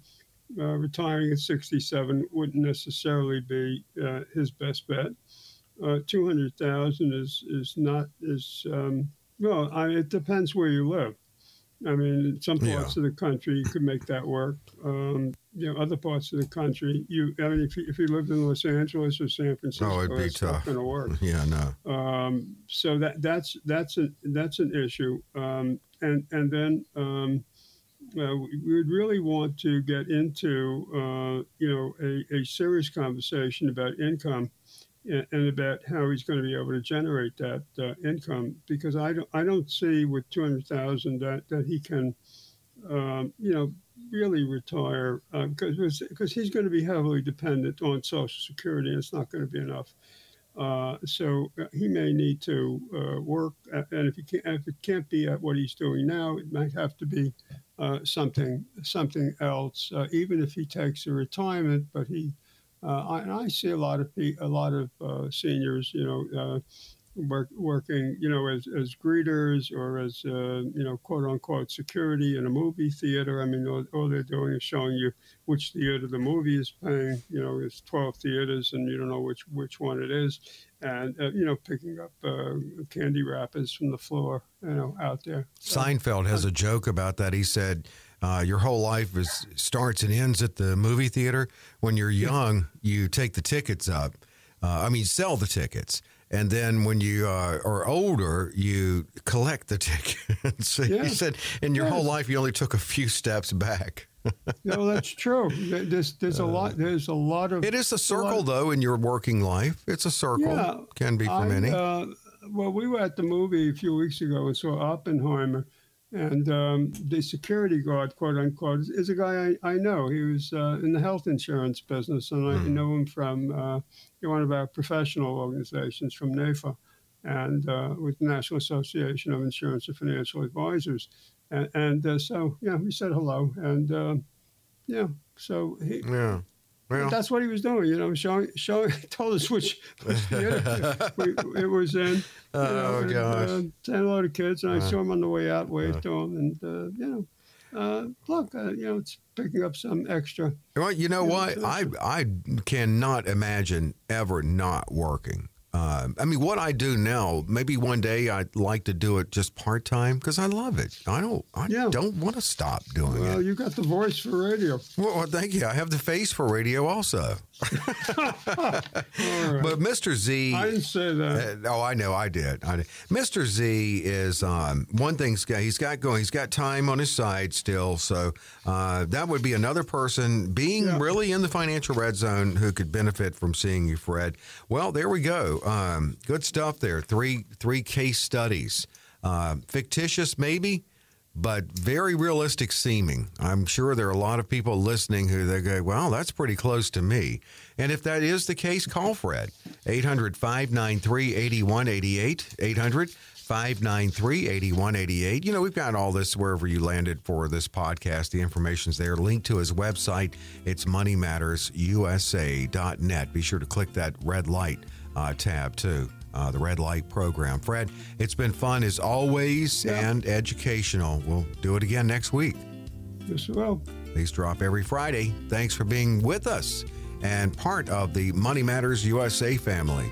Uh, 0.60 0.76
retiring 0.76 1.32
at 1.32 1.39
67 1.39 2.26
wouldn't 2.32 2.64
necessarily 2.64 3.41
be 3.41 3.84
uh, 4.04 4.22
his 4.34 4.52
best 4.52 4.88
bet. 4.88 5.08
Uh, 5.84 6.00
200,000 6.08 7.14
is 7.14 7.43
is 7.50 7.74
not 7.78 8.08
is 8.22 8.66
um, 8.72 9.10
well. 9.39 9.70
I, 9.74 9.89
it 9.89 10.10
depends 10.10 10.56
where 10.56 10.70
you 10.70 10.88
live. 10.88 11.16
I 11.86 11.96
mean, 11.96 12.26
in 12.36 12.42
some 12.42 12.58
Yeah. 12.58 12.76
parts 12.76 12.98
of 12.98 13.04
the 13.04 13.12
country 13.12 13.60
you 13.60 13.66
could 13.66 13.82
make 13.84 14.06
that 14.08 14.26
work. 14.26 14.58
Um, 14.84 15.34
you 15.54 15.72
know, 15.74 15.80
other 15.80 15.96
parts 15.98 16.34
of 16.34 16.40
the 16.42 16.48
country, 16.48 17.06
you. 17.08 17.34
I 17.40 17.48
mean, 17.50 17.62
if 17.62 17.78
you, 17.78 17.86
if 17.88 17.98
you 17.98 18.08
lived 18.08 18.30
in 18.30 18.46
Los 18.46 18.66
Angeles 18.66 19.22
or 19.22 19.30
San 19.30 19.56
Francisco, 19.56 19.90
Oh, 19.92 20.00
it'd 20.04 20.18
be 20.18 20.24
it's 20.24 20.40
tough. 20.40 20.52
not 20.52 20.66
going 20.66 20.78
to 20.78 20.84
work. 20.84 21.12
yeah 21.22 21.46
no 21.46 21.92
Um, 21.92 22.56
so 22.68 22.98
that 23.00 23.22
that's 23.22 23.56
that's 23.66 23.98
a 23.98 24.10
that's 24.24 24.60
an 24.60 24.76
issue, 24.76 25.22
um, 25.36 25.80
and 26.02 26.26
and 26.32 26.52
then 26.52 26.86
um, 26.96 27.44
uh, 28.18 28.36
we 28.36 28.60
we 28.66 28.76
would 28.76 28.90
really 28.90 29.20
want 29.20 29.58
to 29.60 29.82
get 29.84 30.10
into 30.10 30.86
uh, 30.94 31.44
you 31.60 31.70
know 31.74 31.96
a, 32.02 32.36
a 32.40 32.44
serious 32.46 32.90
conversation 32.90 33.70
about 33.70 33.98
income 34.00 34.50
and, 35.08 35.47
about 35.47 35.80
how 35.88 36.10
he's 36.10 36.24
going 36.24 36.39
to 36.39 36.43
be 36.43 36.56
able 36.56 36.72
to 36.72 36.82
generate 36.82 37.36
that 37.38 37.64
uh, 37.80 37.93
income 38.08 38.56
because 38.68 38.95
I 38.95 39.14
don't 39.14 39.30
I 39.34 39.43
don't 39.43 39.70
see 39.70 40.06
with 40.06 40.30
two 40.30 40.41
hundred 40.41 40.68
thousand 40.68 41.20
that 41.20 41.47
that 41.49 41.66
he 41.66 41.80
can 41.80 42.16
um, 42.89 43.34
you 43.39 43.53
know 43.53 43.74
really 44.12 44.43
retire 44.43 45.22
because 45.32 46.01
because 46.10 46.32
he's 46.32 46.49
going 46.49 46.66
to 46.66 46.70
be 46.70 46.84
heavily 46.84 47.22
dependent 47.22 47.82
on 47.82 48.03
Social 48.03 48.28
Security 48.28 48.89
and 48.89 48.99
it's 48.99 49.14
not 49.14 49.30
going 49.32 49.43
to 49.43 49.51
be 49.51 49.60
enough. 49.60 49.93
Uh, 50.58 50.97
so 51.06 51.51
uh, 51.60 51.66
he 51.74 51.88
may 51.88 52.14
need 52.14 52.41
to 52.41 52.80
uh, 52.95 53.22
work, 53.22 53.53
and 53.74 54.08
if 54.08 54.16
he 54.16 54.24
can't, 54.24 54.45
if 54.45 54.68
it 54.68 54.76
can't 54.82 55.08
be 55.10 55.28
at 55.28 55.41
what 55.41 55.58
he's 55.58 55.76
doing 55.76 56.08
now, 56.08 56.38
it 56.38 56.51
might 56.51 56.72
have 56.72 56.95
to 56.95 57.06
be 57.06 57.34
uh, 57.78 57.99
something 58.06 58.64
something 58.82 59.36
else. 59.41 59.91
Uh, 59.93 60.08
even 60.12 60.41
if 60.41 60.53
he 60.53 60.66
takes 60.66 61.08
a 61.08 61.12
retirement, 61.12 61.86
but 61.91 62.08
he, 62.08 62.30
uh, 62.30 62.32
I, 62.86 63.22
and 63.22 63.32
I 63.32 63.48
see 63.48 63.72
a 63.72 63.78
lot 63.78 64.00
of 64.00 64.10
a 64.18 64.48
lot 64.48 64.74
of 64.74 65.34
seniors, 65.34 65.92
you 65.94 66.06
know 66.06 66.62
work, 67.16 67.50
working, 67.56 68.18
you 68.20 68.30
know, 68.30 68.48
as, 68.48 68.68
as 68.68 68.96
greeters 68.96 69.72
or 69.72 69.98
as, 70.00 70.22
uh, 70.26 70.64
you 70.74 70.84
know, 70.84 70.98
quote 70.98 71.30
unquote 71.30 71.72
security 71.72 72.38
in 72.38 72.46
a 72.46 72.50
movie 72.50 72.90
theater. 72.90 73.42
I 73.42 73.46
mean, 73.46 73.68
all, 73.68 73.86
all, 73.94 74.10
they're 74.10 74.24
doing 74.24 74.54
is 74.54 74.64
showing 74.64 74.94
you 74.94 75.12
which 75.46 75.72
theater 75.72 76.08
the 76.08 76.20
movie 76.20 76.60
is 76.60 76.72
playing. 76.72 77.22
You 77.30 77.42
know, 77.42 77.60
it's 77.60 77.82
12 77.82 78.18
theaters 78.18 78.74
and 78.74 78.90
you 78.90 78.98
don't 78.98 79.10
know 79.10 79.22
which, 79.22 79.48
which 79.48 79.80
one 79.80 80.02
it 80.02 80.12
is. 80.12 80.40
And, 80.82 81.20
uh, 81.20 81.32
you 81.32 81.46
know, 81.46 81.56
picking 81.56 82.00
up 82.00 82.12
uh, 82.24 82.56
candy 82.90 83.24
wrappers 83.24 83.72
from 83.72 83.92
the 83.92 83.98
floor, 83.98 84.44
you 84.62 84.74
know, 84.74 84.96
out 85.02 85.24
there. 85.24 85.48
Seinfeld 85.60 86.28
has 86.28 86.46
a 86.46 86.52
joke 86.52 86.86
about 86.86 87.18
that. 87.18 87.34
He 87.34 87.44
said, 87.44 87.88
uh, 88.22 88.43
your 88.45 88.59
whole 88.59 88.82
life 88.82 89.16
is 89.18 89.45
starts 89.55 90.03
and 90.03 90.13
ends 90.13 90.41
at 90.41 90.55
the 90.55 90.76
movie 90.76 91.09
theater. 91.09 91.47
When 91.80 91.97
you're 91.97 92.11
young, 92.11 92.68
you 92.82 93.07
take 93.07 93.34
the 93.34 93.41
tickets 93.41 93.88
up. 93.89 94.13
Uh, 94.63 94.86
I 94.86 94.89
mean, 94.89 95.05
sell 95.05 95.38
the 95.38 95.47
tickets 95.47 96.01
and 96.32 96.49
then 96.49 96.84
when 96.84 97.01
you 97.01 97.28
uh, 97.28 97.59
are 97.63 97.86
older, 97.86 98.51
you 98.55 99.05
collect 99.26 99.68
the 99.68 99.78
tickets. 99.78 100.70
so 100.70 100.84
you 100.84 101.07
said 101.09 101.38
in 101.61 101.76
your 101.76 101.86
whole 101.86 102.03
life, 102.03 102.28
you 102.30 102.38
only 102.38 102.51
took 102.51 102.74
a 102.74 102.78
few 102.78 103.07
steps 103.07 103.53
back. 103.53 104.07
no, 104.63 104.88
that's 104.88 105.09
true. 105.09 105.49
There's 105.53 106.13
there's 106.13 106.39
a 106.39 106.45
lot. 106.45 106.78
There's 106.78 107.09
a 107.09 107.13
lot 107.13 107.51
of. 107.51 107.63
It 107.63 107.76
is 107.76 107.91
a 107.91 107.97
circle, 107.97 108.39
a 108.39 108.43
though, 108.43 108.72
in 108.72 108.82
your 108.82 108.97
working 108.97 109.41
life. 109.41 109.84
It's 109.88 110.07
a 110.07 110.11
circle. 110.11 110.55
Yeah, 110.55 110.78
can 110.95 111.16
be 111.16 111.26
for 111.26 111.32
I, 111.32 111.47
many. 111.47 111.70
Uh, 111.70 112.07
well, 112.51 112.72
we 112.72 112.88
were 112.88 112.99
at 112.99 113.16
the 113.16 113.22
movie 113.22 113.70
a 113.70 113.74
few 113.74 113.95
weeks 113.95 114.22
ago 114.22 114.47
and 114.47 114.57
saw 114.57 114.80
Oppenheimer, 114.80 115.68
and 116.12 116.49
um, 116.49 116.93
the 117.08 117.22
security 117.22 117.82
guard, 117.82 118.16
quote 118.16 118.38
unquote, 118.38 118.82
is 118.89 119.10
a 119.10 119.16
guy 119.16 119.56
I, 119.64 119.72
I 119.72 119.74
know. 119.74 120.08
He 120.08 120.22
was 120.22 120.53
uh, 120.53 120.80
in 120.82 120.93
the 120.93 120.99
health 120.99 121.28
insurance 121.28 121.82
business, 121.82 122.32
and 122.32 122.47
I 122.47 122.53
mm. 122.53 122.68
know 122.68 122.93
him 122.95 123.06
from 123.06 123.51
uh, 123.51 123.80
one 124.22 124.41
of 124.41 124.51
our 124.51 124.68
professional 124.68 125.38
organizations, 125.38 126.14
from 126.14 126.34
NAIFA, 126.34 126.78
and 127.24 127.68
uh, 127.68 127.95
with 127.97 128.20
the 128.20 128.26
National 128.26 128.60
Association 128.60 129.34
of 129.34 129.41
Insurance 129.41 129.88
and 129.88 129.97
Financial 129.97 130.43
Advisors. 130.43 131.10
And, 131.51 131.70
and 131.74 132.06
uh, 132.06 132.20
so, 132.20 132.58
yeah, 132.62 132.76
we 132.76 132.91
said 132.91 133.12
hello, 133.12 133.53
and 133.58 133.91
uh, 133.91 134.16
yeah, 134.88 135.08
so 135.36 135.78
he, 135.84 136.03
yeah. 136.08 136.41
Well, 136.90 137.10
that's 137.10 137.32
what 137.32 137.42
he 137.42 137.48
was 137.48 137.62
doing, 137.62 137.86
you 137.86 137.98
know, 137.98 138.14
showing, 138.14 138.50
showing, 138.56 138.92
told 139.10 139.34
us 139.34 139.50
which, 139.50 139.80
which 140.04 140.18
theater 140.30 141.12
we, 141.18 141.34
it 141.56 141.66
was 141.66 141.96
in. 141.96 142.24
Oh, 142.54 143.02
know, 143.02 143.10
gosh. 143.10 143.50
And, 143.50 143.68
uh, 143.68 143.72
saying 143.84 144.00
hello 144.00 144.22
to 144.22 144.30
kids, 144.30 144.64
and 144.64 144.74
I 144.74 144.78
uh-huh. 144.78 144.90
saw 144.90 145.02
him 145.02 145.12
on 145.12 145.22
the 145.22 145.28
way 145.28 145.50
out, 145.50 145.68
waved 145.68 145.98
uh, 145.98 146.02
to 146.02 146.14
him, 146.14 146.38
and, 146.38 146.64
uh, 146.64 146.92
you 146.98 147.08
know, 147.08 147.28
uh, 147.76 148.06
look, 148.28 148.54
uh, 148.56 148.72
you 148.72 148.86
know, 148.86 148.98
it's 148.98 149.18
picking 149.36 149.64
up 149.64 149.76
some 149.76 150.10
extra. 150.10 150.54
Well, 150.76 150.92
you 150.92 151.10
know 151.10 151.26
what? 151.26 151.62
I, 151.64 151.86
I 152.02 152.26
cannot 152.66 153.28
imagine 153.28 153.96
ever 154.10 154.42
not 154.42 154.94
working. 154.94 155.50
Uh, 155.76 156.08
I 156.18 156.24
mean, 156.24 156.40
what 156.40 156.58
I 156.58 156.72
do 156.72 156.96
now, 156.96 157.44
maybe 157.50 157.76
one 157.76 158.00
day 158.00 158.30
I'd 158.30 158.56
like 158.56 158.86
to 158.86 158.94
do 158.94 159.18
it 159.18 159.30
just 159.30 159.56
part 159.56 159.84
time 159.84 160.18
because 160.18 160.40
I 160.40 160.46
love 160.46 160.80
it. 160.80 160.98
I 161.06 161.20
don't, 161.20 161.44
I 161.54 161.68
yeah. 161.68 161.90
don't 161.92 162.16
want 162.16 162.36
to 162.36 162.42
stop 162.42 162.86
doing 162.94 163.14
well, 163.14 163.24
it. 163.24 163.28
Well, 163.28 163.42
you 163.42 163.56
got 163.56 163.76
the 163.76 163.82
voice 163.82 164.18
for 164.18 164.50
radio. 164.50 164.80
Well, 164.98 165.16
well, 165.18 165.26
thank 165.26 165.54
you. 165.54 165.66
I 165.66 165.74
have 165.74 165.90
the 165.90 166.00
face 166.00 166.32
for 166.32 166.48
radio 166.48 166.88
also. 166.88 167.36
But 169.62 169.80
Mr. 169.80 170.14
Z, 170.14 170.53
I 170.53 170.66
didn't 170.66 170.82
say 170.82 171.14
that. 171.14 171.66
Uh, 171.66 171.70
oh, 171.70 171.82
I 171.82 171.93
know, 171.93 172.14
I 172.14 172.30
did. 172.30 172.64
I 172.64 172.78
did. 172.78 172.88
Mr. 173.10 173.45
Z 173.45 174.01
is 174.03 174.43
um, 174.43 174.88
one 174.91 175.16
thing's 175.16 175.45
got, 175.45 175.60
He's 175.60 175.78
got 175.78 175.99
going. 175.99 176.20
He's 176.20 176.30
got 176.30 176.51
time 176.51 176.89
on 176.89 176.99
his 176.99 177.12
side 177.12 177.53
still, 177.53 177.97
so 177.97 178.34
uh, 178.66 179.06
that 179.06 179.28
would 179.28 179.41
be 179.41 179.53
another 179.53 179.84
person 179.84 180.51
being 180.51 180.86
yeah. 180.86 180.99
really 180.99 181.32
in 181.32 181.41
the 181.41 181.47
financial 181.47 181.95
red 181.95 182.16
zone 182.16 182.56
who 182.58 182.72
could 182.72 182.91
benefit 182.91 183.36
from 183.36 183.53
seeing 183.53 183.88
you, 183.88 183.97
Fred. 183.97 184.36
Well, 184.70 184.91
there 184.91 185.10
we 185.10 185.22
go. 185.22 185.62
Um, 185.66 186.18
good 186.26 186.43
stuff 186.43 186.80
there. 186.80 187.01
Three 187.01 187.45
three 187.60 187.82
case 187.82 188.20
studies. 188.20 188.88
Uh, 189.24 189.56
fictitious, 189.68 190.38
maybe 190.38 190.84
but 191.36 191.66
very 191.66 192.16
realistic 192.16 192.72
seeming. 192.72 193.28
I'm 193.40 193.66
sure 193.66 193.94
there 193.94 194.08
are 194.08 194.12
a 194.12 194.18
lot 194.18 194.40
of 194.40 194.48
people 194.48 194.82
listening 194.82 195.28
who 195.28 195.46
they 195.46 195.60
go, 195.62 195.84
well, 195.84 196.10
that's 196.10 196.32
pretty 196.32 196.56
close 196.56 196.90
to 196.92 197.02
me. 197.02 197.42
And 197.78 197.92
if 197.92 198.02
that 198.04 198.24
is 198.24 198.46
the 198.46 198.56
case, 198.56 198.86
call 198.86 199.14
Fred. 199.14 199.50
800 199.86 200.38
593 200.38 201.36
8188. 201.36 202.56
800 202.60 203.10
593 203.10 204.48
8188. 204.48 205.46
You 205.46 205.52
know, 205.52 205.62
we've 205.62 205.76
got 205.76 205.94
all 205.94 206.12
this 206.12 206.36
wherever 206.38 206.68
you 206.68 206.84
landed 206.84 207.22
for 207.24 207.50
this 207.50 207.68
podcast. 207.68 208.32
The 208.32 208.42
information's 208.42 208.98
there. 208.98 209.18
Link 209.18 209.44
to 209.46 209.58
his 209.58 209.74
website. 209.74 210.34
It's 210.64 210.86
moneymattersusa.net. 210.86 213.34
Be 213.34 213.42
sure 213.42 213.60
to 213.60 213.66
click 213.66 213.92
that 213.94 214.14
red 214.24 214.48
light 214.48 214.80
uh, 215.16 215.34
tab 215.38 215.76
too 215.76 216.10
uh, 216.36 216.52
the 216.52 216.60
Red 216.60 216.80
Light 216.80 217.10
program. 217.10 217.60
Fred, 217.60 217.90
it's 218.20 218.36
been 218.36 218.52
fun 218.52 218.84
as 218.84 219.00
always 219.00 219.86
yeah. 219.86 220.10
and 220.10 220.26
educational. 220.26 221.24
We'll 221.26 221.48
do 221.62 221.76
it 221.76 221.84
again 221.84 222.06
next 222.06 222.34
week. 222.34 222.56
Yes, 223.28 223.48
we 223.48 223.56
will. 223.56 223.82
These 224.16 224.32
drop 224.32 224.62
every 224.62 224.84
Friday. 224.84 225.34
Thanks 225.50 225.74
for 225.74 225.84
being 225.84 226.22
with 226.22 226.48
us 226.48 226.86
and 227.24 227.56
part 227.58 227.90
of 227.90 228.14
the 228.14 228.32
Money 228.34 228.64
Matters 228.64 229.06
USA 229.06 229.58
family. 229.58 230.12